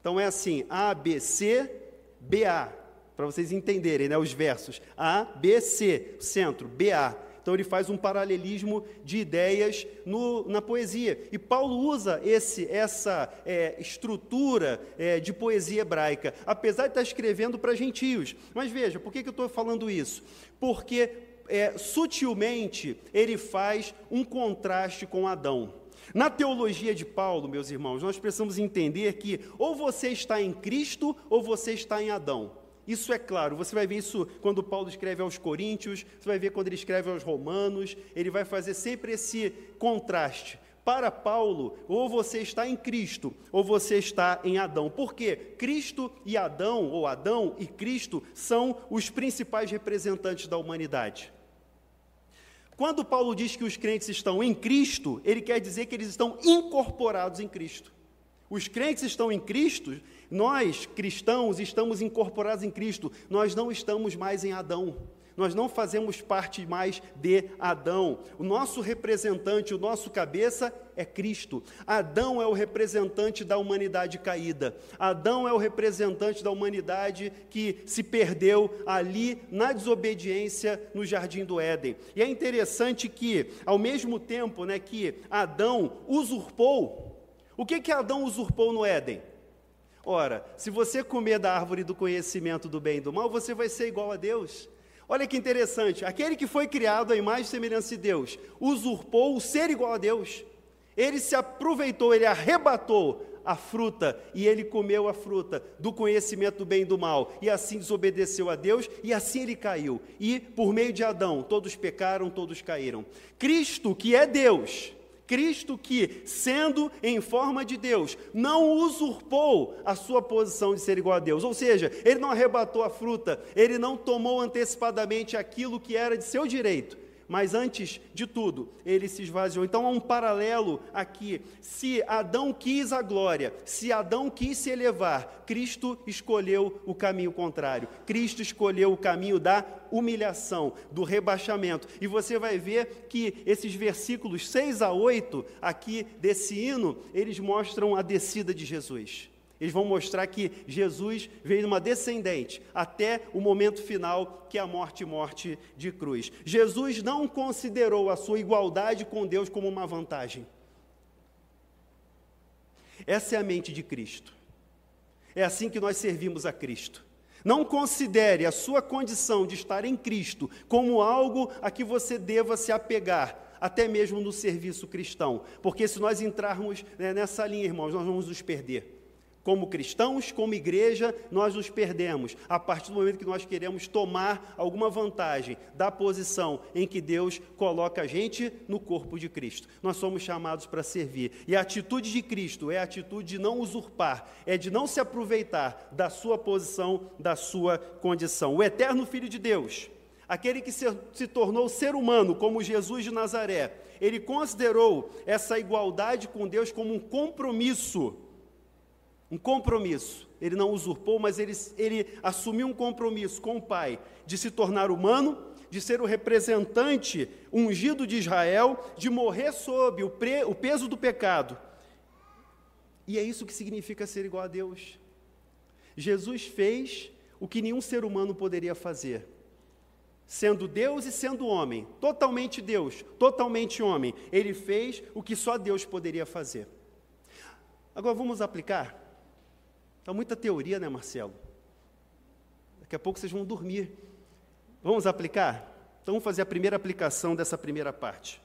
Então 0.01 0.19
é 0.19 0.25
assim: 0.25 0.65
A, 0.69 0.93
B, 0.93 1.19
C, 1.19 1.71
B, 2.19 2.45
A. 2.45 2.71
Para 3.15 3.25
vocês 3.25 3.53
entenderem 3.53 4.09
né, 4.09 4.17
os 4.17 4.33
versos. 4.33 4.81
A, 4.97 5.23
B, 5.23 5.61
C, 5.61 6.17
centro, 6.19 6.67
B, 6.67 6.91
A. 6.91 7.15
Então 7.45 7.53
ele 7.53 7.63
faz 7.63 7.91
um 7.91 7.95
paralelismo 7.95 8.83
de 9.03 9.19
ideias 9.19 9.85
no, 10.03 10.49
na 10.49 10.63
poesia. 10.63 11.29
E 11.31 11.37
Paulo 11.37 11.77
usa 11.77 12.19
esse, 12.25 12.67
essa 12.71 13.31
é, 13.45 13.75
estrutura 13.77 14.81
é, 14.97 15.19
de 15.19 15.31
poesia 15.31 15.83
hebraica, 15.83 16.33
apesar 16.43 16.85
de 16.85 16.89
estar 16.89 17.03
escrevendo 17.03 17.59
para 17.59 17.75
gentios. 17.75 18.35
Mas 18.51 18.71
veja, 18.71 18.99
por 18.99 19.13
que, 19.13 19.21
que 19.21 19.29
eu 19.29 19.31
estou 19.31 19.47
falando 19.47 19.91
isso? 19.91 20.23
Porque 20.59 21.11
é, 21.47 21.77
sutilmente 21.77 22.99
ele 23.13 23.37
faz 23.37 23.93
um 24.09 24.23
contraste 24.23 25.05
com 25.05 25.27
Adão. 25.27 25.71
Na 26.15 26.31
teologia 26.31 26.95
de 26.95 27.05
Paulo, 27.05 27.47
meus 27.47 27.69
irmãos, 27.69 28.01
nós 28.01 28.17
precisamos 28.17 28.57
entender 28.57 29.13
que 29.13 29.39
ou 29.59 29.75
você 29.75 30.09
está 30.09 30.41
em 30.41 30.51
Cristo 30.51 31.15
ou 31.29 31.43
você 31.43 31.73
está 31.73 32.01
em 32.01 32.09
Adão. 32.09 32.64
Isso 32.87 33.11
é 33.11 33.17
claro, 33.17 33.55
você 33.55 33.73
vai 33.73 33.87
ver 33.87 33.97
isso 33.97 34.27
quando 34.41 34.61
Paulo 34.63 34.89
escreve 34.89 35.21
aos 35.21 35.37
Coríntios, 35.37 36.05
você 36.19 36.29
vai 36.29 36.37
ver 36.37 36.51
quando 36.51 36.67
ele 36.67 36.75
escreve 36.75 37.09
aos 37.09 37.23
Romanos, 37.23 37.97
ele 38.15 38.29
vai 38.29 38.45
fazer 38.45 38.73
sempre 38.73 39.13
esse 39.13 39.51
contraste. 39.79 40.59
Para 40.83 41.09
Paulo, 41.09 41.79
ou 41.87 42.07
você 42.07 42.41
está 42.41 42.67
em 42.67 42.75
Cristo, 42.75 43.33
ou 43.51 43.63
você 43.63 43.97
está 43.97 44.39
em 44.43 44.59
Adão. 44.59 44.87
Por 44.87 45.15
quê? 45.15 45.35
Cristo 45.57 46.11
e 46.23 46.37
Adão, 46.37 46.91
ou 46.91 47.07
Adão 47.07 47.55
e 47.57 47.65
Cristo, 47.65 48.21
são 48.35 48.77
os 48.87 49.09
principais 49.09 49.71
representantes 49.71 50.45
da 50.45 50.57
humanidade. 50.57 51.33
Quando 52.77 53.03
Paulo 53.03 53.33
diz 53.33 53.55
que 53.55 53.63
os 53.63 53.77
crentes 53.77 54.09
estão 54.09 54.43
em 54.43 54.53
Cristo, 54.53 55.19
ele 55.23 55.41
quer 55.41 55.59
dizer 55.59 55.87
que 55.87 55.95
eles 55.95 56.09
estão 56.09 56.37
incorporados 56.43 57.39
em 57.39 57.47
Cristo. 57.47 57.91
Os 58.49 58.67
crentes 58.67 59.03
estão 59.03 59.31
em 59.31 59.39
Cristo, 59.39 59.99
nós, 60.35 60.85
cristãos, 60.85 61.59
estamos 61.59 62.01
incorporados 62.01 62.63
em 62.63 62.69
Cristo, 62.69 63.11
nós 63.29 63.55
não 63.55 63.71
estamos 63.71 64.15
mais 64.15 64.43
em 64.43 64.51
Adão. 64.51 64.97
Nós 65.37 65.53
não 65.53 65.67
fazemos 65.67 66.21
parte 66.21 66.65
mais 66.65 67.01
de 67.15 67.45
Adão. 67.59 68.19
O 68.37 68.43
nosso 68.43 68.79
representante, 68.79 69.73
o 69.73 69.77
nosso 69.77 70.09
cabeça 70.09 70.73
é 70.95 71.03
Cristo. 71.03 71.61
Adão 71.85 72.41
é 72.41 72.47
o 72.47 72.53
representante 72.53 73.43
da 73.43 73.57
humanidade 73.57 74.17
caída. 74.17 74.75
Adão 74.97 75.45
é 75.45 75.51
o 75.51 75.57
representante 75.57 76.41
da 76.41 76.51
humanidade 76.51 77.33
que 77.49 77.81
se 77.85 78.01
perdeu 78.01 78.73
ali 78.85 79.41
na 79.51 79.73
desobediência 79.73 80.81
no 80.93 81.05
jardim 81.05 81.43
do 81.43 81.59
Éden. 81.59 81.97
E 82.15 82.21
é 82.21 82.27
interessante 82.27 83.09
que, 83.09 83.51
ao 83.65 83.77
mesmo 83.77 84.19
tempo, 84.19 84.63
né, 84.63 84.79
que 84.79 85.15
Adão 85.29 85.97
usurpou 86.07 87.05
o 87.57 87.65
que 87.65 87.79
que 87.79 87.91
Adão 87.91 88.25
usurpou 88.25 88.73
no 88.73 88.83
Éden? 88.83 89.21
Ora, 90.05 90.45
se 90.55 90.69
você 90.69 91.03
comer 91.03 91.39
da 91.39 91.53
árvore 91.53 91.83
do 91.83 91.95
conhecimento 91.95 92.69
do 92.69 92.79
bem 92.79 92.97
e 92.97 93.01
do 93.01 93.11
mal, 93.11 93.27
você 93.29 93.55
vai 93.55 93.67
ser 93.67 93.87
igual 93.87 94.11
a 94.11 94.15
Deus. 94.15 94.69
Olha 95.09 95.25
que 95.25 95.37
interessante, 95.37 96.05
aquele 96.05 96.35
que 96.35 96.47
foi 96.47 96.67
criado 96.67 97.11
à 97.11 97.15
imagem 97.15 97.43
e 97.43 97.47
semelhança 97.47 97.89
de 97.89 97.97
Deus, 97.97 98.39
usurpou 98.59 99.35
o 99.35 99.41
ser 99.41 99.69
igual 99.69 99.93
a 99.93 99.97
Deus. 99.97 100.43
Ele 100.95 101.19
se 101.19 101.35
aproveitou, 101.35 102.13
ele 102.13 102.25
arrebatou 102.25 103.25
a 103.45 103.55
fruta 103.55 104.19
e 104.33 104.47
ele 104.47 104.63
comeu 104.63 105.07
a 105.07 105.13
fruta 105.13 105.61
do 105.79 105.93
conhecimento 105.93 106.59
do 106.59 106.65
bem 106.65 106.81
e 106.81 106.85
do 106.85 106.97
mal, 106.97 107.33
e 107.41 107.49
assim 107.49 107.77
desobedeceu 107.77 108.49
a 108.49 108.55
Deus, 108.55 108.89
e 109.03 109.13
assim 109.13 109.41
ele 109.41 109.55
caiu. 109.55 110.01
E 110.19 110.39
por 110.39 110.73
meio 110.73 110.91
de 110.91 111.03
Adão, 111.03 111.43
todos 111.43 111.75
pecaram, 111.75 112.29
todos 112.29 112.61
caíram. 112.61 113.05
Cristo, 113.37 113.93
que 113.93 114.15
é 114.15 114.25
Deus, 114.25 114.94
Cristo 115.27 115.77
que, 115.77 116.21
sendo 116.25 116.91
em 117.01 117.19
forma 117.21 117.65
de 117.65 117.77
Deus, 117.77 118.17
não 118.33 118.71
usurpou 118.71 119.75
a 119.83 119.95
sua 119.95 120.21
posição 120.21 120.75
de 120.75 120.81
ser 120.81 120.97
igual 120.97 121.17
a 121.17 121.19
Deus, 121.19 121.43
ou 121.43 121.53
seja, 121.53 121.91
ele 122.03 122.19
não 122.19 122.31
arrebatou 122.31 122.83
a 122.83 122.89
fruta, 122.89 123.41
ele 123.55 123.77
não 123.77 123.97
tomou 123.97 124.39
antecipadamente 124.39 125.35
aquilo 125.35 125.79
que 125.79 125.95
era 125.95 126.17
de 126.17 126.23
seu 126.23 126.45
direito, 126.47 126.97
mas 127.27 127.53
antes 127.53 127.99
de 128.13 128.27
tudo, 128.27 128.69
ele 128.85 129.07
se 129.07 129.23
esvaziou. 129.23 129.65
Então 129.65 129.85
há 129.85 129.89
um 129.89 129.99
paralelo 129.99 130.81
aqui. 130.93 131.41
Se 131.59 132.03
Adão 132.07 132.53
quis 132.53 132.93
a 132.93 133.01
glória, 133.01 133.53
se 133.65 133.91
Adão 133.91 134.29
quis 134.29 134.57
se 134.57 134.69
elevar, 134.69 135.43
Cristo 135.45 135.97
escolheu 136.05 136.81
o 136.85 136.93
caminho 136.93 137.31
contrário. 137.31 137.87
Cristo 138.05 138.41
escolheu 138.41 138.93
o 138.93 138.97
caminho 138.97 139.39
da 139.39 139.65
humilhação, 139.91 140.73
do 140.91 141.03
rebaixamento. 141.03 141.87
E 141.99 142.07
você 142.07 142.37
vai 142.37 142.57
ver 142.57 143.07
que 143.09 143.41
esses 143.45 143.73
versículos 143.73 144.49
6 144.49 144.81
a 144.81 144.91
8 144.91 145.45
aqui 145.61 146.05
desse 146.19 146.55
hino, 146.59 146.97
eles 147.13 147.39
mostram 147.39 147.95
a 147.95 148.01
descida 148.01 148.53
de 148.53 148.65
Jesus. 148.65 149.29
Eles 149.59 149.73
vão 149.73 149.85
mostrar 149.85 150.27
que 150.27 150.51
Jesus 150.67 151.29
veio 151.43 151.63
numa 151.63 151.79
descendente 151.79 152.61
até 152.73 153.21
o 153.33 153.39
momento 153.39 153.81
final, 153.81 154.45
que 154.49 154.57
é 154.57 154.61
a 154.61 154.67
morte 154.67 155.03
e 155.03 155.05
morte 155.05 155.57
de 155.77 155.91
cruz. 155.91 156.31
Jesus 156.43 157.01
não 157.01 157.27
considerou 157.27 158.09
a 158.09 158.15
sua 158.15 158.39
igualdade 158.39 159.05
com 159.05 159.25
Deus 159.25 159.47
como 159.47 159.67
uma 159.67 159.87
vantagem. 159.87 160.45
Essa 163.07 163.35
é 163.35 163.39
a 163.39 163.43
mente 163.43 163.71
de 163.71 163.81
Cristo. 163.81 164.33
É 165.35 165.43
assim 165.43 165.69
que 165.69 165.79
nós 165.79 165.97
servimos 165.97 166.45
a 166.45 166.51
Cristo. 166.51 167.05
Não 167.43 167.63
considere 167.63 168.45
a 168.45 168.51
sua 168.51 168.81
condição 168.81 169.45
de 169.45 169.53
estar 169.53 169.85
em 169.85 169.95
Cristo 169.95 170.49
como 170.67 171.01
algo 171.01 171.51
a 171.61 171.69
que 171.69 171.83
você 171.83 172.17
deva 172.17 172.57
se 172.57 172.71
apegar, 172.71 173.57
até 173.61 173.87
mesmo 173.87 174.19
no 174.19 174.31
serviço 174.31 174.87
cristão, 174.87 175.43
porque 175.61 175.87
se 175.87 175.99
nós 175.99 176.21
entrarmos 176.21 176.83
né, 176.97 177.13
nessa 177.13 177.45
linha, 177.45 177.65
irmãos, 177.65 177.93
nós 177.93 178.05
vamos 178.05 178.27
nos 178.27 178.41
perder. 178.41 178.94
Como 179.45 179.67
cristãos, 179.67 180.31
como 180.31 180.55
igreja, 180.55 181.15
nós 181.29 181.53
nos 181.53 181.69
perdemos 181.69 182.35
a 182.49 182.59
partir 182.59 182.89
do 182.89 182.95
momento 182.95 183.19
que 183.19 183.25
nós 183.25 183.45
queremos 183.45 183.87
tomar 183.87 184.55
alguma 184.57 184.89
vantagem 184.89 185.55
da 185.75 185.91
posição 185.91 186.61
em 186.73 186.87
que 186.87 186.99
Deus 186.99 187.39
coloca 187.55 188.01
a 188.01 188.07
gente 188.07 188.51
no 188.67 188.79
corpo 188.79 189.19
de 189.19 189.29
Cristo. 189.29 189.67
Nós 189.83 189.97
somos 189.97 190.23
chamados 190.23 190.65
para 190.65 190.81
servir. 190.81 191.31
E 191.47 191.55
a 191.55 191.61
atitude 191.61 192.11
de 192.11 192.23
Cristo 192.23 192.71
é 192.71 192.79
a 192.79 192.83
atitude 192.83 193.27
de 193.27 193.37
não 193.37 193.59
usurpar, 193.59 194.27
é 194.47 194.57
de 194.57 194.71
não 194.71 194.87
se 194.87 194.99
aproveitar 194.99 195.89
da 195.91 196.09
sua 196.09 196.39
posição, 196.39 197.11
da 197.19 197.35
sua 197.35 197.77
condição. 197.77 198.55
O 198.55 198.63
eterno 198.63 199.05
Filho 199.05 199.29
de 199.29 199.37
Deus, 199.37 199.91
aquele 200.27 200.59
que 200.59 200.71
se, 200.71 200.87
se 201.13 201.27
tornou 201.27 201.69
ser 201.69 201.93
humano, 201.93 202.33
como 202.33 202.63
Jesus 202.63 203.03
de 203.03 203.11
Nazaré, 203.11 203.75
ele 204.01 204.19
considerou 204.19 205.11
essa 205.23 205.59
igualdade 205.59 206.27
com 206.27 206.47
Deus 206.47 206.71
como 206.71 206.95
um 206.95 206.99
compromisso 206.99 208.24
um 209.29 209.37
compromisso. 209.37 210.27
Ele 210.39 210.55
não 210.55 210.71
usurpou, 210.71 211.19
mas 211.19 211.39
ele, 211.39 211.53
ele 211.77 212.07
assumiu 212.21 212.67
um 212.67 212.73
compromisso 212.73 213.41
com 213.41 213.57
o 213.57 213.61
Pai 213.61 213.99
de 214.25 214.37
se 214.37 214.51
tornar 214.51 214.91
humano, 214.91 215.37
de 215.69 215.81
ser 215.81 216.01
o 216.01 216.05
representante 216.05 217.29
ungido 217.51 218.05
de 218.05 218.17
Israel, 218.17 218.93
de 218.97 219.09
morrer 219.09 219.51
sob 219.51 220.03
o, 220.03 220.09
pre, 220.09 220.43
o 220.43 220.53
peso 220.53 220.87
do 220.87 220.97
pecado. 220.97 221.57
E 223.07 223.17
é 223.17 223.23
isso 223.23 223.45
que 223.45 223.53
significa 223.53 224.05
ser 224.05 224.25
igual 224.25 224.43
a 224.43 224.47
Deus. 224.47 224.99
Jesus 225.95 226.45
fez 226.45 227.11
o 227.39 227.47
que 227.47 227.61
nenhum 227.61 227.81
ser 227.81 228.03
humano 228.05 228.33
poderia 228.33 228.75
fazer. 228.75 229.27
Sendo 230.27 230.67
Deus 230.67 231.05
e 231.05 231.11
sendo 231.11 231.45
homem, 231.45 231.87
totalmente 232.01 232.61
Deus, 232.61 233.05
totalmente 233.19 233.83
homem, 233.83 234.13
ele 234.31 234.53
fez 234.53 235.03
o 235.13 235.21
que 235.21 235.35
só 235.35 235.57
Deus 235.57 235.85
poderia 235.85 236.25
fazer. 236.25 236.67
Agora 237.93 238.15
vamos 238.15 238.41
aplicar 238.41 239.04
Está 240.05 240.13
muita 240.13 240.35
teoria, 240.35 240.79
né, 240.79 240.87
Marcelo? 240.87 241.33
Daqui 242.79 242.95
a 242.95 242.99
pouco 242.99 243.17
vocês 243.17 243.31
vão 243.31 243.43
dormir. 243.43 243.89
Vamos 244.83 245.07
aplicar? 245.07 245.67
Então 246.03 246.13
vamos 246.13 246.23
fazer 246.23 246.43
a 246.43 246.45
primeira 246.45 246.75
aplicação 246.75 247.35
dessa 247.35 247.57
primeira 247.57 247.91
parte. 247.91 248.39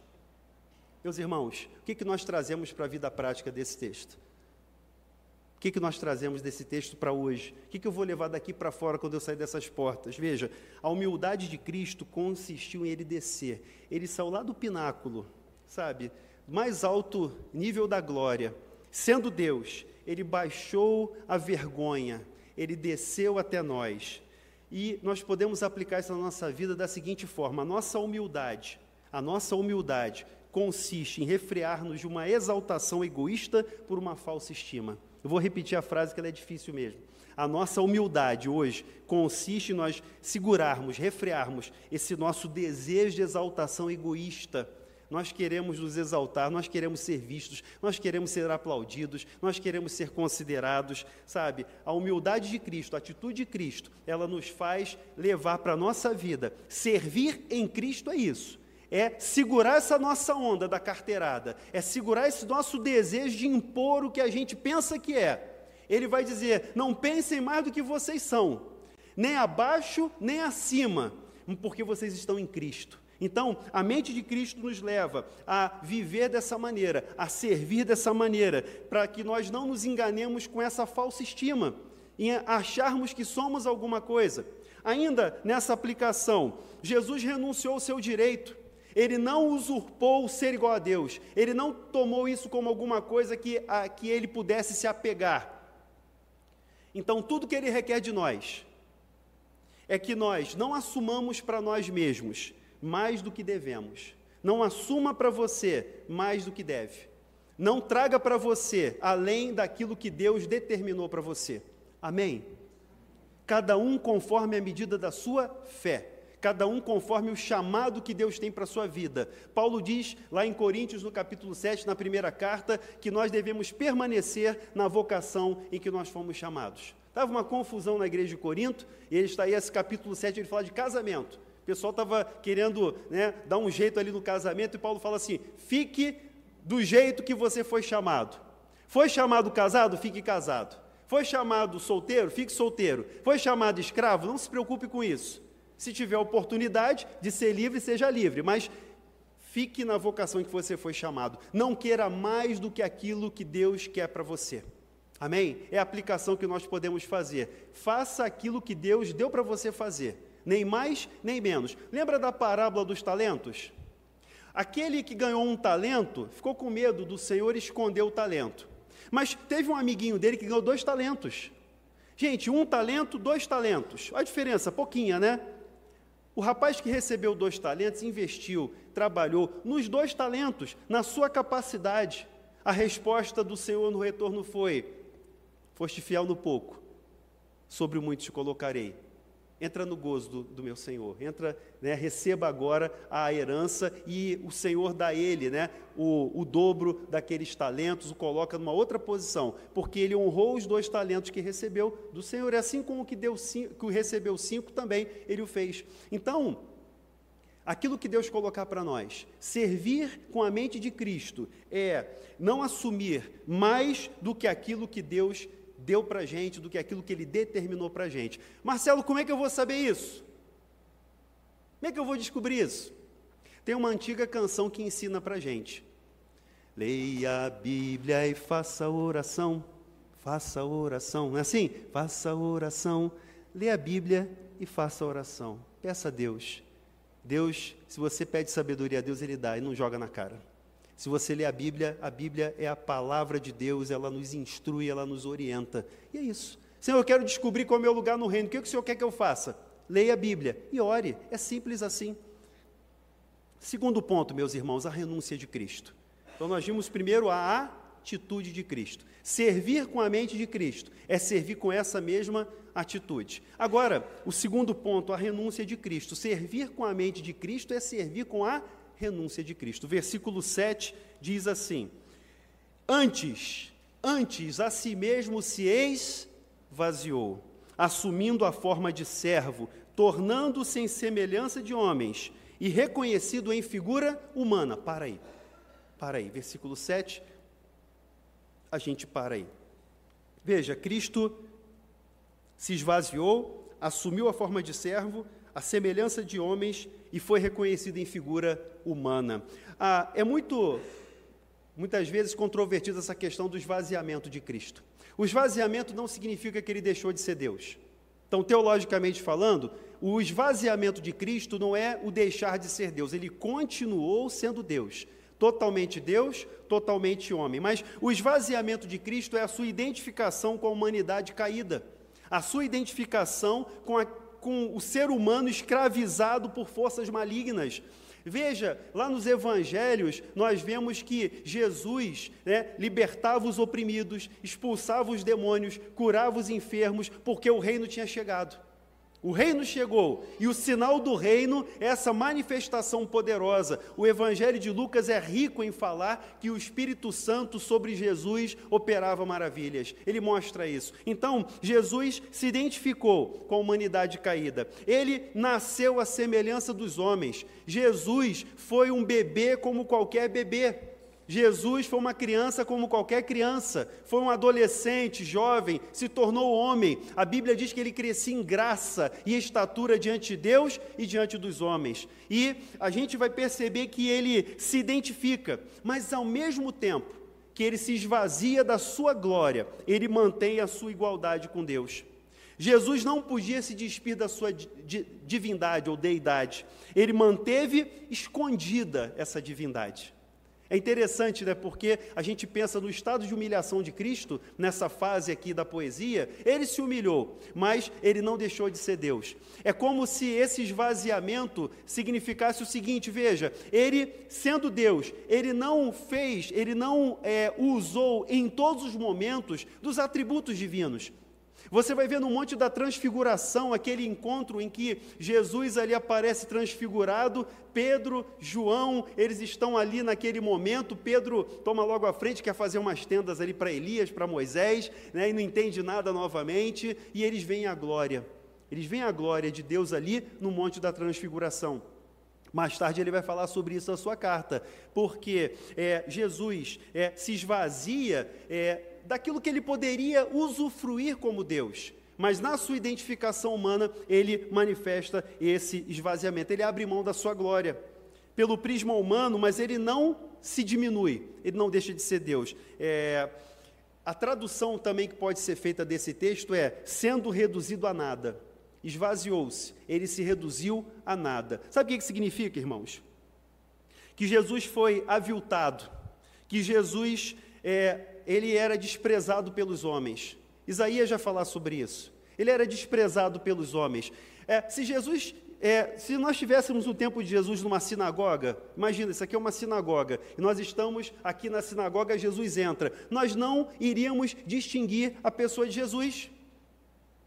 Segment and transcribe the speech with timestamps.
[1.05, 4.15] Meus irmãos, o que, que nós trazemos para a vida prática desse texto?
[5.55, 7.55] O que, que nós trazemos desse texto para hoje?
[7.67, 10.17] O que, que eu vou levar daqui para fora quando eu sair dessas portas?
[10.17, 10.51] Veja,
[10.83, 13.85] a humildade de Cristo consistiu em ele descer.
[13.91, 15.27] Ele saiu lá do pináculo,
[15.67, 16.11] sabe?
[16.49, 18.55] Mais alto nível da glória,
[18.91, 24.23] sendo Deus, ele baixou a vergonha, ele desceu até nós.
[24.71, 28.81] E nós podemos aplicar isso na nossa vida da seguinte forma: a nossa humildade,
[29.13, 34.99] a nossa humildade consiste em refrear-nos de uma exaltação egoísta por uma falsa estima.
[35.23, 37.01] Eu vou repetir a frase que ela é difícil mesmo.
[37.37, 44.69] A nossa humildade hoje consiste em nós segurarmos, refrearmos esse nosso desejo de exaltação egoísta
[45.11, 50.11] nós queremos nos exaltar, nós queremos ser vistos, nós queremos ser aplaudidos, nós queremos ser
[50.11, 51.67] considerados, sabe?
[51.85, 56.15] A humildade de Cristo, a atitude de Cristo, ela nos faz levar para a nossa
[56.15, 56.55] vida.
[56.69, 58.61] Servir em Cristo é isso.
[58.91, 64.11] É segurar essa nossa onda da carteirada, é segurar esse nosso desejo de impor o
[64.11, 65.69] que a gente pensa que é.
[65.89, 68.67] Ele vai dizer: não pensem mais do que vocês são,
[69.17, 71.13] nem abaixo nem acima,
[71.63, 73.00] porque vocês estão em Cristo.
[73.21, 78.63] Então, a mente de Cristo nos leva a viver dessa maneira, a servir dessa maneira,
[78.89, 81.75] para que nós não nos enganemos com essa falsa estima.
[82.19, 84.47] em acharmos que somos alguma coisa.
[84.85, 88.55] Ainda nessa aplicação, Jesus renunciou ao seu direito.
[88.95, 91.19] Ele não usurpou o ser igual a Deus.
[91.35, 95.63] Ele não tomou isso como alguma coisa que, a, que ele pudesse se apegar.
[96.95, 98.67] Então, tudo que ele requer de nós
[99.89, 104.15] é que nós não assumamos para nós mesmos mais do que devemos.
[104.43, 107.09] Não assuma para você mais do que deve.
[107.59, 111.63] Não traga para você além daquilo que Deus determinou para você.
[112.01, 112.45] Amém?
[113.47, 118.39] Cada um conforme a medida da sua fé cada um conforme o chamado que Deus
[118.39, 119.29] tem para a sua vida.
[119.55, 124.71] Paulo diz lá em Coríntios, no capítulo 7, na primeira carta, que nós devemos permanecer
[124.75, 126.95] na vocação em que nós fomos chamados.
[127.09, 130.49] Estava uma confusão na igreja de Corinto, e ele está aí, esse capítulo 7, ele
[130.49, 131.39] fala de casamento.
[131.71, 136.17] Pessoal estava querendo né, dar um jeito ali no casamento, e Paulo fala assim: fique
[136.65, 138.41] do jeito que você foi chamado.
[138.89, 139.97] Foi chamado casado?
[139.97, 140.77] Fique casado.
[141.07, 142.29] Foi chamado solteiro?
[142.29, 143.07] Fique solteiro.
[143.23, 144.27] Foi chamado escravo?
[144.27, 145.41] Não se preocupe com isso.
[145.79, 148.69] Se tiver oportunidade de ser livre, seja livre, mas
[149.39, 151.39] fique na vocação que você foi chamado.
[151.53, 154.65] Não queira mais do que aquilo que Deus quer para você.
[155.21, 155.69] Amém?
[155.71, 157.71] É a aplicação que nós podemos fazer.
[157.73, 161.77] Faça aquilo que Deus deu para você fazer, nem mais nem menos.
[161.93, 163.73] Lembra da parábola dos talentos?
[164.53, 168.69] Aquele que ganhou um talento ficou com medo do Senhor escondeu o talento.
[169.11, 171.51] Mas teve um amiguinho dele que ganhou dois talentos.
[172.17, 174.11] Gente, um talento, dois talentos.
[174.13, 175.41] Olha a diferença, pouquinha, né?
[176.35, 182.27] O rapaz que recebeu dois talentos investiu, trabalhou nos dois talentos, na sua capacidade.
[182.65, 184.85] A resposta do Senhor no retorno foi:
[185.75, 186.81] Foste fiel no pouco,
[187.69, 188.95] sobre o muito te colocarei
[189.61, 194.51] entra no gozo do, do meu Senhor, entra, né, receba agora a herança e o
[194.51, 199.55] Senhor dá a ele né, o, o dobro daqueles talentos, o coloca numa outra posição,
[199.75, 203.37] porque ele honrou os dois talentos que recebeu do Senhor, e assim como que, deu
[203.37, 205.85] cinco, que recebeu cinco também, ele o fez.
[206.11, 206.59] Então,
[207.65, 212.07] aquilo que Deus colocar para nós, servir com a mente de Cristo, é
[212.39, 215.47] não assumir mais do que aquilo que Deus
[215.85, 218.41] deu para a gente, do que aquilo que ele determinou para a gente.
[218.63, 220.25] Marcelo, como é que eu vou saber isso?
[221.79, 222.93] Como é que eu vou descobrir isso?
[223.65, 225.85] Tem uma antiga canção que ensina para a gente.
[226.77, 229.65] Leia a Bíblia e faça oração.
[230.21, 231.31] Faça oração.
[231.31, 231.71] Não é assim?
[231.93, 233.11] Faça oração.
[233.55, 235.59] Leia a Bíblia e faça oração.
[235.83, 236.63] Peça a Deus.
[237.25, 240.41] Deus, se você pede sabedoria a Deus, Ele dá e não joga na cara.
[241.01, 244.91] Se você lê a Bíblia, a Bíblia é a palavra de Deus, ela nos instrui,
[244.91, 245.87] ela nos orienta.
[246.13, 246.59] E é isso.
[246.79, 248.49] Senhor, eu quero descobrir qual é o meu lugar no reino.
[248.49, 249.59] O que o Senhor quer que eu faça?
[249.89, 251.17] Leia a Bíblia e ore.
[251.31, 252.15] É simples assim.
[253.59, 255.95] Segundo ponto, meus irmãos, a renúncia de Cristo.
[256.37, 259.07] Então, nós vimos primeiro a atitude de Cristo.
[259.23, 263.43] Servir com a mente de Cristo é servir com essa mesma atitude.
[263.59, 266.15] Agora, o segundo ponto, a renúncia de Cristo.
[266.15, 268.63] Servir com a mente de Cristo é servir com a
[269.01, 269.89] renúncia de Cristo.
[269.89, 271.91] Versículo 7 diz assim:
[272.87, 273.73] Antes,
[274.05, 275.63] antes a si mesmo se
[276.71, 277.43] esvaziou,
[277.79, 284.77] assumindo a forma de servo, tornando-se em semelhança de homens e reconhecido em figura humana.
[284.77, 285.19] Para aí,
[285.99, 287.23] para aí, versículo 7,
[288.71, 289.47] a gente para aí.
[290.45, 291.43] Veja, Cristo
[292.59, 298.05] se esvaziou, assumiu a forma de servo, a semelhança de homens e foi reconhecido em
[298.05, 299.43] figura humana.
[299.79, 300.81] Ah, é muito,
[301.77, 304.83] muitas vezes, controvertida essa questão do esvaziamento de Cristo.
[305.17, 307.77] O esvaziamento não significa que ele deixou de ser Deus.
[308.29, 313.29] Então, teologicamente falando, o esvaziamento de Cristo não é o deixar de ser Deus, ele
[313.29, 315.07] continuou sendo Deus.
[315.37, 317.61] Totalmente Deus, totalmente homem.
[317.61, 321.85] Mas o esvaziamento de Cristo é a sua identificação com a humanidade caída,
[322.31, 324.07] a sua identificação com a
[324.41, 327.83] com o ser humano escravizado por forças malignas.
[328.25, 335.81] Veja, lá nos evangelhos, nós vemos que Jesus né, libertava os oprimidos, expulsava os demônios,
[335.95, 338.70] curava os enfermos, porque o reino tinha chegado.
[339.23, 343.79] O reino chegou e o sinal do reino é essa manifestação poderosa.
[343.95, 349.27] O Evangelho de Lucas é rico em falar que o Espírito Santo sobre Jesus operava
[349.27, 349.95] maravilhas.
[350.07, 350.95] Ele mostra isso.
[351.05, 354.67] Então, Jesus se identificou com a humanidade caída.
[354.87, 357.45] Ele nasceu à semelhança dos homens.
[357.67, 360.90] Jesus foi um bebê como qualquer bebê.
[361.31, 366.99] Jesus foi uma criança como qualquer criança, foi um adolescente, jovem, se tornou homem.
[367.15, 371.39] A Bíblia diz que ele crescia em graça e estatura diante de Deus e diante
[371.39, 372.09] dos homens.
[372.29, 377.15] E a gente vai perceber que ele se identifica, mas ao mesmo tempo
[377.55, 382.03] que ele se esvazia da sua glória, ele mantém a sua igualdade com Deus.
[382.59, 386.67] Jesus não podia se despir da sua divindade ou deidade.
[386.97, 390.13] Ele manteve escondida essa divindade.
[390.71, 391.53] É interessante, né?
[391.53, 396.31] Porque a gente pensa no estado de humilhação de Cristo, nessa fase aqui da poesia,
[396.45, 399.37] ele se humilhou, mas ele não deixou de ser Deus.
[399.65, 406.51] É como se esse esvaziamento significasse o seguinte: veja, ele, sendo Deus, ele não fez,
[406.55, 411.11] ele não é, usou em todos os momentos dos atributos divinos.
[411.71, 417.47] Você vai ver no Monte da Transfiguração, aquele encontro em que Jesus ali aparece transfigurado,
[417.73, 423.07] Pedro, João, eles estão ali naquele momento, Pedro toma logo à frente, quer fazer umas
[423.07, 427.67] tendas ali para Elias, para Moisés, né, e não entende nada novamente, e eles veem
[427.67, 428.27] a glória.
[428.71, 431.81] Eles veem a glória de Deus ali no Monte da Transfiguração.
[432.53, 434.61] Mais tarde ele vai falar sobre isso na sua carta,
[434.93, 441.93] porque é, Jesus é, se esvazia é, daquilo que ele poderia usufruir como Deus.
[442.17, 446.53] Mas na sua identificação humana, ele manifesta esse esvaziamento.
[446.53, 447.77] Ele abre mão da sua glória
[448.37, 452.55] pelo prisma humano, mas ele não se diminui, ele não deixa de ser Deus.
[452.79, 453.29] É,
[454.07, 458.41] a tradução também que pode ser feita desse texto é sendo reduzido a nada.
[458.85, 461.61] Esvaziou-se, ele se reduziu a nada.
[461.69, 463.03] Sabe o que significa, irmãos?
[464.15, 465.91] Que Jesus foi aviltado,
[466.47, 467.35] que Jesus
[467.65, 470.37] é, ele era desprezado pelos homens.
[470.65, 472.13] Isaías já falar sobre isso.
[472.39, 474.13] Ele era desprezado pelos homens.
[474.47, 479.25] É, se Jesus, é, se nós tivéssemos o tempo de Jesus numa sinagoga, imagina, isso
[479.25, 484.37] aqui é uma sinagoga, e nós estamos aqui na sinagoga, Jesus entra, nós não iríamos
[484.47, 486.31] distinguir a pessoa de Jesus.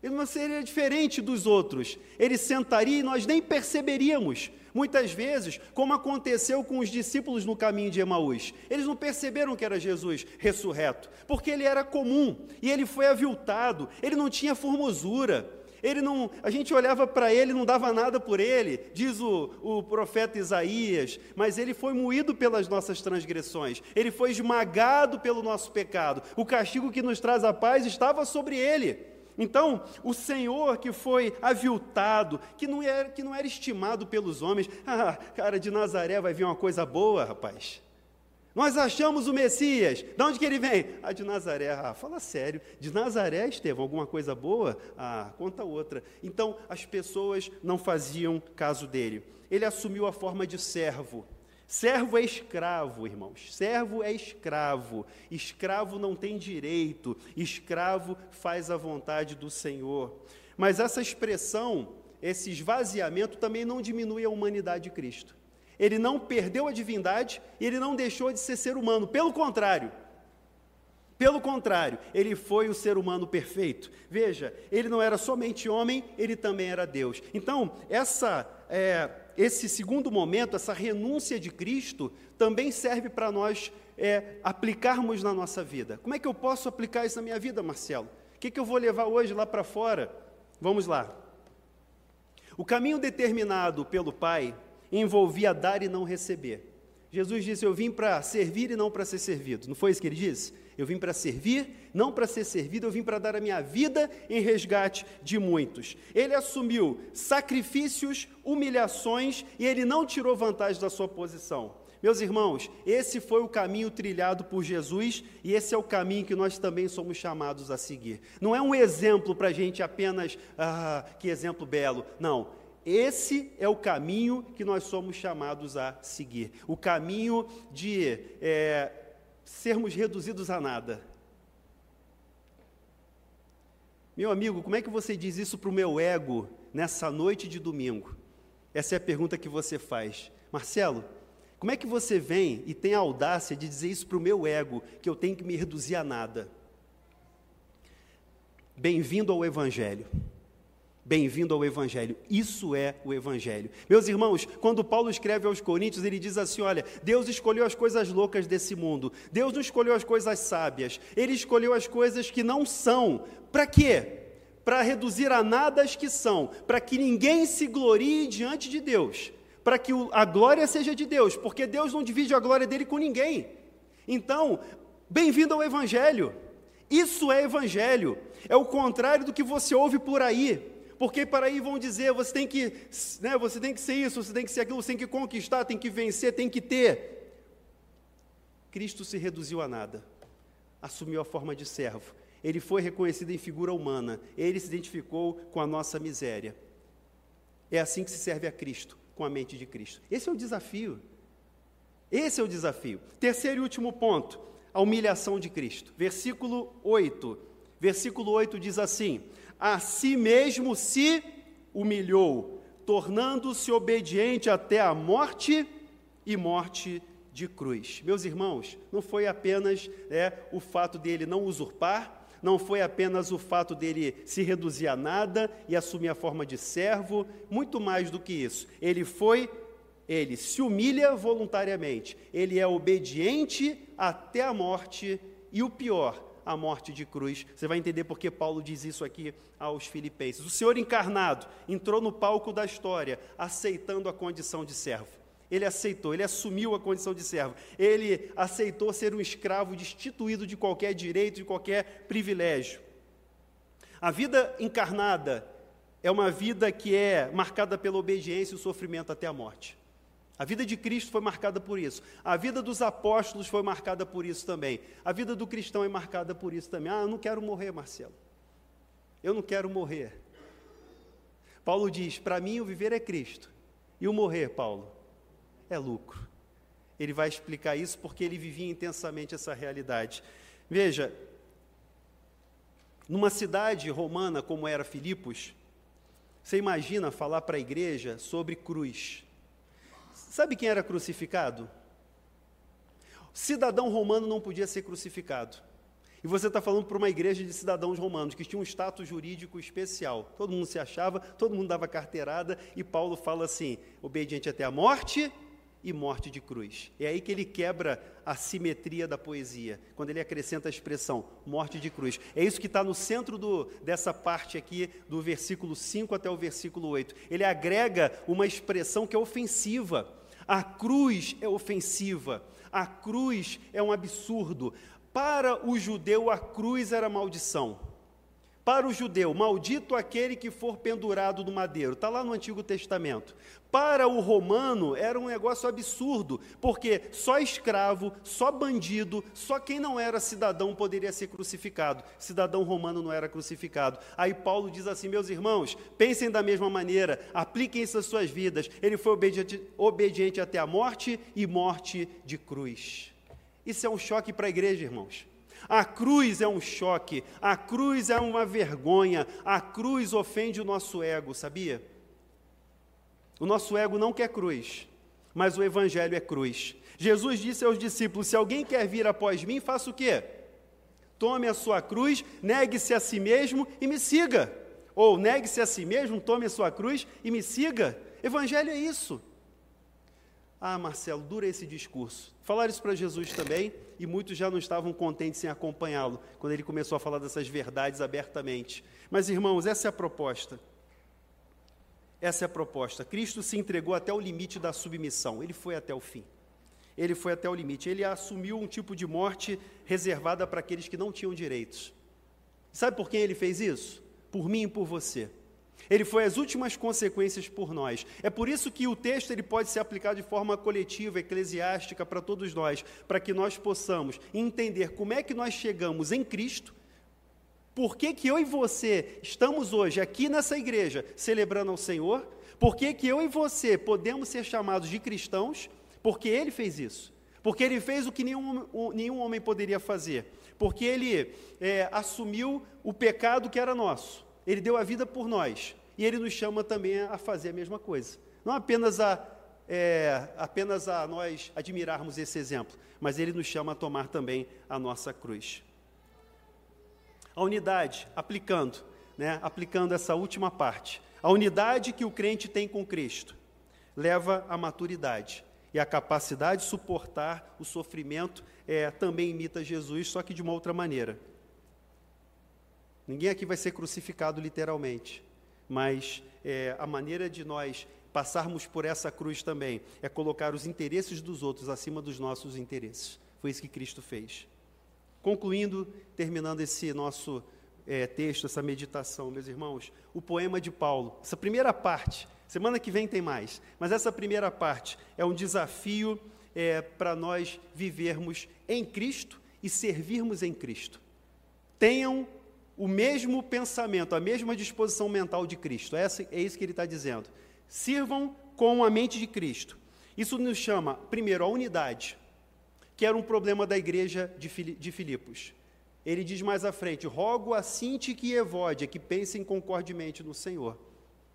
[0.01, 1.99] Ele não seria diferente dos outros.
[2.18, 4.51] Ele sentaria e nós nem perceberíamos.
[4.74, 9.63] Muitas vezes, como aconteceu com os discípulos no caminho de Emaús, eles não perceberam que
[9.63, 15.61] era Jesus ressurreto, porque ele era comum e ele foi aviltado, ele não tinha formosura.
[15.84, 19.84] Ele não, a gente olhava para ele, não dava nada por ele, diz o, o
[19.84, 26.24] profeta Isaías, mas ele foi moído pelas nossas transgressões, ele foi esmagado pelo nosso pecado.
[26.38, 29.12] O castigo que nos traz a paz estava sobre ele.
[29.38, 34.69] Então, o Senhor que foi aviltado, que não era, que não era estimado pelos homens,
[34.86, 37.81] ah, cara, de Nazaré vai vir uma coisa boa, rapaz.
[38.55, 40.03] Nós achamos o Messias.
[40.03, 40.86] De onde que ele vem?
[41.01, 41.71] Ah, de Nazaré.
[41.71, 42.61] Ah, fala sério.
[42.79, 44.77] De Nazaré, Estevão, alguma coisa boa?
[44.95, 46.03] Ah, conta outra.
[46.21, 49.23] Então, as pessoas não faziam caso dele.
[49.49, 51.25] Ele assumiu a forma de servo.
[51.74, 53.51] Servo é escravo, irmãos.
[53.51, 55.07] Servo é escravo.
[55.32, 57.17] Escravo não tem direito.
[57.36, 60.13] Escravo faz a vontade do Senhor.
[60.55, 65.36] Mas essa expressão, esse esvaziamento, também não diminui a humanidade de Cristo.
[65.80, 69.07] Ele não perdeu a divindade ele não deixou de ser ser humano.
[69.07, 69.91] Pelo contrário,
[71.17, 73.91] pelo contrário, ele foi o ser humano perfeito.
[74.11, 77.19] Veja, ele não era somente homem, ele também era Deus.
[77.34, 84.38] Então, essa é, esse segundo momento, essa renúncia de Cristo, também serve para nós é,
[84.43, 85.99] aplicarmos na nossa vida.
[86.01, 88.07] Como é que eu posso aplicar isso na minha vida, Marcelo?
[88.36, 90.13] O que, que eu vou levar hoje lá para fora?
[90.59, 91.15] Vamos lá.
[92.57, 94.55] O caminho determinado pelo Pai
[94.91, 96.69] envolvia dar e não receber.
[97.11, 99.67] Jesus disse: Eu vim para servir e não para ser servido.
[99.67, 100.53] Não foi isso que ele disse?
[100.77, 104.09] Eu vim para servir, não para ser servido, eu vim para dar a minha vida
[104.29, 105.95] em resgate de muitos.
[106.15, 111.75] Ele assumiu sacrifícios, humilhações e ele não tirou vantagem da sua posição.
[112.01, 116.35] Meus irmãos, esse foi o caminho trilhado por Jesus e esse é o caminho que
[116.35, 118.19] nós também somos chamados a seguir.
[118.41, 122.05] Não é um exemplo para a gente apenas, ah, que exemplo belo.
[122.19, 122.49] Não,
[122.85, 126.51] esse é o caminho que nós somos chamados a seguir.
[126.67, 128.91] O caminho de é,
[129.45, 131.12] sermos reduzidos a nada.
[134.16, 137.59] Meu amigo, como é que você diz isso para o meu ego nessa noite de
[137.59, 138.16] domingo?
[138.72, 140.32] Essa é a pergunta que você faz.
[140.51, 141.03] Marcelo,
[141.57, 144.45] como é que você vem e tem a audácia de dizer isso para o meu
[144.45, 146.47] ego, que eu tenho que me reduzir a nada?
[148.78, 150.05] Bem-vindo ao Evangelho.
[151.06, 152.16] Bem-vindo ao Evangelho.
[152.30, 153.70] Isso é o Evangelho.
[153.89, 158.08] Meus irmãos, quando Paulo escreve aos Coríntios, ele diz assim: olha, Deus escolheu as coisas
[158.08, 162.66] loucas desse mundo, Deus não escolheu as coisas sábias, Ele escolheu as coisas que não
[162.66, 163.26] são.
[163.51, 164.20] Para quê?
[164.64, 169.34] Para reduzir a nada as que são, para que ninguém se glorie diante de Deus,
[169.62, 172.97] para que a glória seja de Deus, porque Deus não divide a glória dele com
[172.97, 173.47] ninguém.
[174.08, 174.58] Então,
[175.10, 176.34] bem-vindo ao Evangelho.
[176.89, 178.18] Isso é Evangelho.
[178.47, 180.72] É o contrário do que você ouve por aí
[181.04, 182.72] porque para aí vão dizer, você tem que,
[183.20, 185.66] né, você tem que ser isso, você tem que ser aquilo, você tem que conquistar,
[185.66, 187.43] tem que vencer, tem que ter.
[188.72, 190.01] Cristo se reduziu a nada,
[190.82, 192.16] assumiu a forma de servo.
[192.41, 196.56] ele foi reconhecido em figura humana, ele se identificou com a nossa miséria.
[197.70, 200.01] É assim que se serve a Cristo, com a mente de Cristo.
[200.10, 201.01] Esse é o desafio.
[202.10, 203.01] Esse é o desafio.
[203.20, 204.39] Terceiro e último ponto,
[204.74, 205.93] a humilhação de Cristo.
[205.97, 207.38] Versículo 8.
[207.78, 209.22] Versículo 8 diz assim:
[209.60, 211.24] A si mesmo se
[211.74, 215.68] humilhou, tornando-se obediente até a morte
[216.26, 217.01] e morte
[217.32, 218.01] de cruz.
[218.06, 223.39] Meus irmãos, não foi apenas é, o fato dele não usurpar, não foi apenas o
[223.39, 228.20] fato dele se reduzir a nada e assumir a forma de servo, muito mais do
[228.20, 228.68] que isso.
[228.82, 229.49] Ele foi,
[230.08, 235.20] ele se humilha voluntariamente, ele é obediente até a morte
[235.54, 237.45] e o pior, a morte de cruz.
[237.55, 240.45] Você vai entender porque Paulo diz isso aqui aos filipenses.
[240.45, 245.07] O Senhor encarnado entrou no palco da história, aceitando a condição de servo.
[245.49, 247.55] Ele aceitou, ele assumiu a condição de servo.
[247.77, 252.81] Ele aceitou ser um escravo destituído de qualquer direito, de qualquer privilégio.
[254.01, 255.47] A vida encarnada
[256.01, 259.77] é uma vida que é marcada pela obediência e o sofrimento até a morte.
[260.38, 262.01] A vida de Cristo foi marcada por isso.
[262.23, 264.79] A vida dos apóstolos foi marcada por isso também.
[265.05, 266.91] A vida do cristão é marcada por isso também.
[266.91, 268.13] Ah, eu não quero morrer, Marcelo.
[269.23, 270.19] Eu não quero morrer.
[271.63, 273.51] Paulo diz: para mim o viver é Cristo.
[274.01, 274.91] E o morrer, Paulo,
[275.69, 276.27] é lucro.
[276.99, 280.23] Ele vai explicar isso porque ele vivia intensamente essa realidade.
[280.69, 281.13] Veja,
[283.07, 285.53] numa cidade romana como era Filipos,
[286.43, 289.23] você imagina falar para a igreja sobre cruz.
[290.14, 291.70] Sabe quem era crucificado?
[293.34, 295.57] Cidadão romano não podia ser crucificado.
[296.24, 299.59] E você está falando para uma igreja de cidadãos romanos que tinha um status jurídico
[299.59, 300.32] especial.
[300.38, 304.72] Todo mundo se achava, todo mundo dava carteirada, e Paulo fala assim: obediente até a
[304.72, 305.32] morte
[305.84, 306.91] e morte de cruz.
[306.99, 311.79] É aí que ele quebra a simetria da poesia, quando ele acrescenta a expressão morte
[311.79, 312.19] de cruz.
[312.36, 316.38] É isso que está no centro do, dessa parte aqui, do versículo 5 até o
[316.38, 317.13] versículo 8.
[317.29, 320.07] Ele agrega uma expressão que é ofensiva.
[320.47, 324.73] A cruz é ofensiva, a cruz é um absurdo.
[325.11, 327.79] Para o judeu, a cruz era maldição.
[328.66, 333.36] Para o judeu, maldito aquele que for pendurado no madeiro, está lá no Antigo Testamento.
[333.70, 339.99] Para o romano, era um negócio absurdo, porque só escravo, só bandido, só quem não
[339.99, 342.03] era cidadão poderia ser crucificado.
[342.18, 343.99] Cidadão romano não era crucificado.
[344.16, 348.70] Aí Paulo diz assim: meus irmãos, pensem da mesma maneira, apliquem isso às suas vidas.
[348.82, 353.11] Ele foi obediente, obediente até a morte e morte de cruz.
[353.66, 355.32] Isso é um choque para a igreja, irmãos.
[355.68, 361.01] A cruz é um choque, a cruz é uma vergonha, a cruz ofende o nosso
[361.01, 361.82] ego, sabia?
[363.39, 364.88] O nosso ego não quer cruz,
[365.34, 366.76] mas o evangelho é cruz.
[366.97, 370.24] Jesus disse aos discípulos: Se alguém quer vir após mim, faça o quê?
[371.18, 374.51] Tome a sua cruz, negue-se a si mesmo e me siga.
[374.95, 377.97] Ou negue-se a si mesmo, tome a sua cruz e me siga.
[378.22, 379.22] Evangelho é isso.
[380.61, 382.34] Ah, Marcelo, dura esse discurso.
[382.43, 386.63] Falaram isso para Jesus também, e muitos já não estavam contentes em acompanhá-lo, quando ele
[386.63, 388.83] começou a falar dessas verdades abertamente.
[389.09, 390.59] Mas, irmãos, essa é a proposta.
[392.21, 393.03] Essa é a proposta.
[393.03, 396.23] Cristo se entregou até o limite da submissão, ele foi até o fim.
[396.97, 397.89] Ele foi até o limite.
[397.89, 401.93] Ele assumiu um tipo de morte reservada para aqueles que não tinham direitos.
[402.71, 404.01] Sabe por quem ele fez isso?
[404.31, 405.29] Por mim e por você.
[405.89, 408.05] Ele foi as últimas consequências por nós.
[408.21, 412.21] É por isso que o texto ele pode ser aplicado de forma coletiva, eclesiástica para
[412.21, 416.74] todos nós, para que nós possamos entender como é que nós chegamos em Cristo,
[417.76, 422.26] por que, que eu e você estamos hoje aqui nessa igreja celebrando ao Senhor,
[422.59, 425.69] por que, que eu e você podemos ser chamados de cristãos,
[426.01, 427.11] porque Ele fez isso.
[427.41, 430.28] Porque Ele fez o que nenhum, nenhum homem poderia fazer.
[430.57, 435.75] Porque Ele é, assumiu o pecado que era nosso ele deu a vida por nós.
[435.97, 438.17] E ele nos chama também a fazer a mesma coisa.
[438.43, 439.23] Não apenas a,
[439.67, 444.77] é, apenas a nós admirarmos esse exemplo, mas ele nos chama a tomar também a
[444.79, 445.63] nossa cruz.
[447.35, 448.83] A unidade, aplicando,
[449.17, 451.01] né, aplicando essa última parte.
[451.21, 453.35] A unidade que o crente tem com Cristo
[453.95, 455.45] leva à maturidade.
[455.73, 460.51] E a capacidade de suportar o sofrimento é, também imita Jesus, só que de uma
[460.51, 461.17] outra maneira.
[463.08, 465.24] Ninguém aqui vai ser crucificado literalmente,
[465.68, 471.22] mas é, a maneira de nós passarmos por essa cruz também é colocar os interesses
[471.22, 473.20] dos outros acima dos nossos interesses.
[473.41, 474.47] Foi isso que Cristo fez.
[475.22, 477.43] Concluindo, terminando esse nosso
[477.88, 482.91] é, texto, essa meditação, meus irmãos, o poema de Paulo, essa primeira parte, semana que
[482.91, 486.20] vem tem mais, mas essa primeira parte é um desafio
[486.56, 491.01] é, para nós vivermos em Cristo e servirmos em Cristo
[491.84, 492.26] tenham
[492.78, 495.95] o mesmo pensamento, a mesma disposição mental de Cristo.
[495.95, 497.30] É, é isso que ele está dizendo.
[497.67, 499.78] Sirvam com a mente de Cristo.
[500.17, 502.17] Isso nos chama, primeiro, a unidade,
[502.95, 505.53] que era um problema da igreja de Filipos.
[506.05, 510.78] Ele diz mais à frente: rogo a Sinti que Evódia que pensem concordemente no Senhor.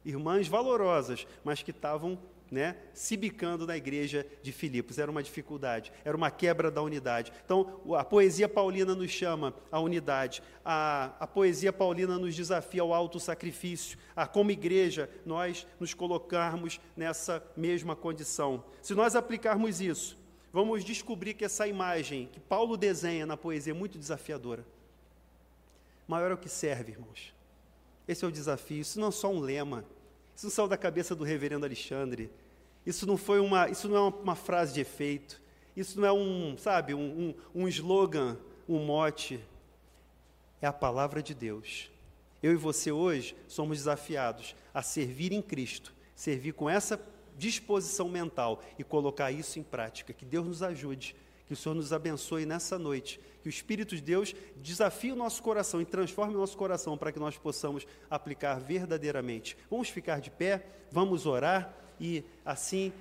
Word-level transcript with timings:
Irmãs 0.04 0.46
valorosas, 0.46 1.26
mas 1.44 1.62
que 1.62 1.70
estavam 1.70 2.18
né, 2.50 2.76
se 2.92 3.16
bicando 3.16 3.66
na 3.66 3.76
igreja 3.76 4.26
de 4.42 4.52
Filipos. 4.52 4.98
Era 4.98 5.10
uma 5.10 5.22
dificuldade, 5.22 5.92
era 6.04 6.16
uma 6.16 6.30
quebra 6.30 6.70
da 6.70 6.82
unidade. 6.82 7.32
Então, 7.44 7.80
a 7.96 8.04
poesia 8.04 8.48
paulina 8.48 8.94
nos 8.94 9.10
chama 9.10 9.54
à 9.70 9.80
unidade, 9.80 10.42
a, 10.64 11.12
a 11.20 11.26
poesia 11.26 11.72
paulina 11.72 12.18
nos 12.18 12.34
desafia 12.34 12.82
ao 12.82 12.92
alto 12.92 13.20
sacrifício, 13.20 13.98
a 14.14 14.26
como 14.26 14.50
igreja 14.50 15.08
nós 15.24 15.66
nos 15.78 15.94
colocarmos 15.94 16.80
nessa 16.96 17.42
mesma 17.56 17.94
condição. 17.94 18.64
Se 18.82 18.94
nós 18.94 19.14
aplicarmos 19.14 19.80
isso, 19.80 20.18
vamos 20.52 20.84
descobrir 20.84 21.34
que 21.34 21.44
essa 21.44 21.66
imagem 21.66 22.28
que 22.32 22.40
Paulo 22.40 22.76
desenha 22.76 23.26
na 23.26 23.36
poesia 23.36 23.72
é 23.72 23.76
muito 23.76 23.98
desafiadora. 23.98 24.64
Maior 26.06 26.30
é 26.30 26.34
o 26.34 26.38
que 26.38 26.48
serve, 26.48 26.92
irmãos. 26.92 27.34
Esse 28.08 28.24
é 28.24 28.28
o 28.28 28.32
desafio. 28.32 28.80
Isso 28.80 28.98
não 28.98 29.08
é 29.08 29.10
só 29.10 29.30
um 29.30 29.38
lema. 29.38 29.84
Isso 30.38 30.46
não 30.46 30.52
saiu 30.52 30.68
da 30.68 30.76
cabeça 30.76 31.16
do 31.16 31.24
reverendo 31.24 31.66
Alexandre. 31.66 32.30
Isso 32.86 33.04
não 33.08 33.16
foi 33.16 33.40
uma, 33.40 33.68
isso 33.68 33.88
não 33.88 33.96
é 33.96 34.00
uma, 34.22 34.36
frase 34.36 34.72
de 34.72 34.80
efeito. 34.80 35.42
Isso 35.76 36.00
não 36.00 36.06
é 36.06 36.12
um, 36.12 36.56
sabe, 36.56 36.94
um, 36.94 37.34
um, 37.54 37.62
um 37.62 37.66
slogan, 37.66 38.38
um 38.68 38.78
mote. 38.78 39.40
É 40.62 40.68
a 40.68 40.72
palavra 40.72 41.20
de 41.20 41.34
Deus. 41.34 41.90
Eu 42.40 42.52
e 42.52 42.54
você 42.54 42.92
hoje 42.92 43.34
somos 43.48 43.78
desafiados 43.78 44.54
a 44.72 44.80
servir 44.80 45.32
em 45.32 45.42
Cristo, 45.42 45.92
servir 46.14 46.52
com 46.52 46.70
essa 46.70 47.04
disposição 47.36 48.08
mental 48.08 48.62
e 48.78 48.84
colocar 48.84 49.32
isso 49.32 49.58
em 49.58 49.64
prática. 49.64 50.12
Que 50.12 50.24
Deus 50.24 50.46
nos 50.46 50.62
ajude, 50.62 51.16
que 51.48 51.54
o 51.54 51.56
Senhor 51.56 51.74
nos 51.74 51.94
abençoe 51.94 52.44
nessa 52.44 52.78
noite, 52.78 53.18
que 53.42 53.48
o 53.48 53.50
Espírito 53.50 53.96
de 53.96 54.02
Deus 54.02 54.34
desafie 54.56 55.10
o 55.10 55.16
nosso 55.16 55.42
coração 55.42 55.80
e 55.80 55.84
transforme 55.86 56.34
o 56.34 56.38
nosso 56.38 56.58
coração 56.58 56.96
para 56.96 57.10
que 57.10 57.18
nós 57.18 57.38
possamos 57.38 57.86
aplicar 58.10 58.60
verdadeiramente. 58.60 59.56
Vamos 59.70 59.88
ficar 59.88 60.20
de 60.20 60.30
pé, 60.30 60.66
vamos 60.92 61.24
orar 61.24 61.74
e 61.98 62.22
assim 62.44 62.92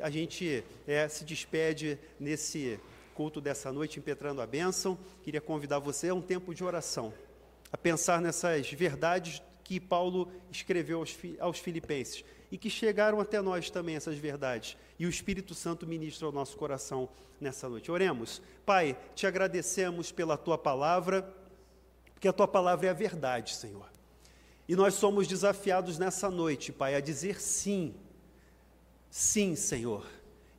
a 0.00 0.08
gente 0.08 0.62
é, 0.86 1.08
se 1.08 1.24
despede 1.24 1.98
nesse 2.18 2.78
culto 3.12 3.40
dessa 3.40 3.72
noite, 3.72 3.98
impetrando 3.98 4.40
a 4.40 4.46
bênção. 4.46 4.96
Queria 5.24 5.40
convidar 5.40 5.80
você 5.80 6.10
a 6.10 6.14
um 6.14 6.22
tempo 6.22 6.54
de 6.54 6.62
oração, 6.62 7.12
a 7.72 7.76
pensar 7.76 8.20
nessas 8.20 8.70
verdades 8.70 9.42
que 9.64 9.80
Paulo 9.80 10.30
escreveu 10.48 11.00
aos, 11.00 11.18
aos 11.40 11.58
filipenses 11.58 12.24
e 12.50 12.58
que 12.58 12.70
chegaram 12.70 13.20
até 13.20 13.40
nós 13.40 13.70
também 13.70 13.96
essas 13.96 14.16
verdades. 14.16 14.76
E 14.98 15.06
o 15.06 15.10
Espírito 15.10 15.54
Santo 15.54 15.86
ministra 15.86 16.26
ao 16.26 16.32
nosso 16.32 16.56
coração 16.56 17.08
nessa 17.40 17.68
noite. 17.68 17.90
Oremos. 17.90 18.40
Pai, 18.64 18.96
te 19.14 19.26
agradecemos 19.26 20.12
pela 20.12 20.36
tua 20.36 20.56
palavra, 20.56 21.28
porque 22.14 22.28
a 22.28 22.32
tua 22.32 22.48
palavra 22.48 22.86
é 22.86 22.90
a 22.90 22.94
verdade, 22.94 23.54
Senhor. 23.54 23.90
E 24.68 24.74
nós 24.74 24.94
somos 24.94 25.26
desafiados 25.26 25.98
nessa 25.98 26.30
noite, 26.30 26.72
Pai, 26.72 26.94
a 26.94 27.00
dizer 27.00 27.40
sim. 27.40 27.94
Sim, 29.10 29.54
Senhor. 29.54 30.06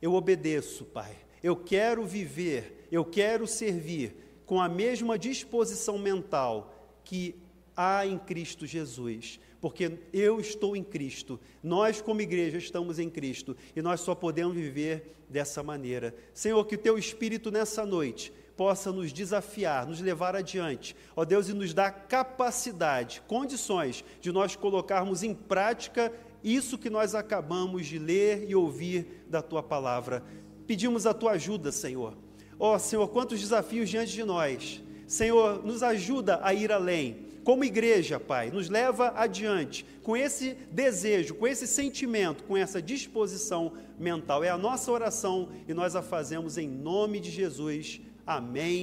Eu 0.00 0.14
obedeço, 0.14 0.84
Pai. 0.84 1.16
Eu 1.42 1.56
quero 1.56 2.04
viver, 2.04 2.88
eu 2.90 3.04
quero 3.04 3.46
servir 3.46 4.40
com 4.46 4.60
a 4.60 4.68
mesma 4.68 5.18
disposição 5.18 5.98
mental 5.98 6.74
que 7.04 7.34
há 7.76 8.06
em 8.06 8.18
Cristo 8.18 8.66
Jesus 8.66 9.38
porque 9.60 9.98
eu 10.12 10.40
estou 10.40 10.76
em 10.76 10.84
Cristo, 10.84 11.38
nós, 11.62 12.00
como 12.00 12.20
igreja, 12.20 12.58
estamos 12.58 12.98
em 12.98 13.10
Cristo 13.10 13.56
e 13.74 13.82
nós 13.82 14.00
só 14.00 14.14
podemos 14.14 14.56
viver 14.56 15.14
dessa 15.28 15.62
maneira. 15.62 16.14
Senhor, 16.32 16.64
que 16.64 16.76
o 16.76 16.78
teu 16.78 16.96
Espírito 16.96 17.50
nessa 17.50 17.84
noite 17.84 18.32
possa 18.56 18.90
nos 18.90 19.12
desafiar, 19.12 19.86
nos 19.86 20.00
levar 20.00 20.34
adiante, 20.34 20.96
ó 21.14 21.24
Deus, 21.24 21.48
e 21.48 21.52
nos 21.52 21.72
dar 21.72 21.92
capacidade, 21.92 23.22
condições 23.26 24.04
de 24.20 24.32
nós 24.32 24.56
colocarmos 24.56 25.22
em 25.22 25.32
prática 25.32 26.12
isso 26.42 26.78
que 26.78 26.90
nós 26.90 27.14
acabamos 27.14 27.86
de 27.86 27.98
ler 27.98 28.48
e 28.48 28.54
ouvir 28.54 29.24
da 29.28 29.42
tua 29.42 29.62
palavra. 29.62 30.24
Pedimos 30.66 31.06
a 31.06 31.14
tua 31.14 31.32
ajuda, 31.32 31.70
Senhor. 31.70 32.16
Ó 32.58 32.78
Senhor, 32.78 33.06
quantos 33.08 33.40
desafios 33.40 33.88
diante 33.88 34.12
de 34.12 34.24
nós. 34.24 34.82
Senhor, 35.06 35.64
nos 35.64 35.82
ajuda 35.82 36.40
a 36.42 36.52
ir 36.52 36.70
além 36.70 37.27
como 37.48 37.64
igreja, 37.64 38.20
Pai, 38.20 38.50
nos 38.50 38.68
leva 38.68 39.14
adiante 39.16 39.82
com 40.02 40.14
esse 40.14 40.54
desejo, 40.70 41.34
com 41.34 41.46
esse 41.46 41.66
sentimento, 41.66 42.44
com 42.44 42.54
essa 42.54 42.82
disposição 42.82 43.72
mental. 43.98 44.44
É 44.44 44.50
a 44.50 44.58
nossa 44.58 44.92
oração 44.92 45.48
e 45.66 45.72
nós 45.72 45.96
a 45.96 46.02
fazemos 46.02 46.58
em 46.58 46.68
nome 46.68 47.18
de 47.18 47.30
Jesus. 47.30 48.02
Amém. 48.26 48.76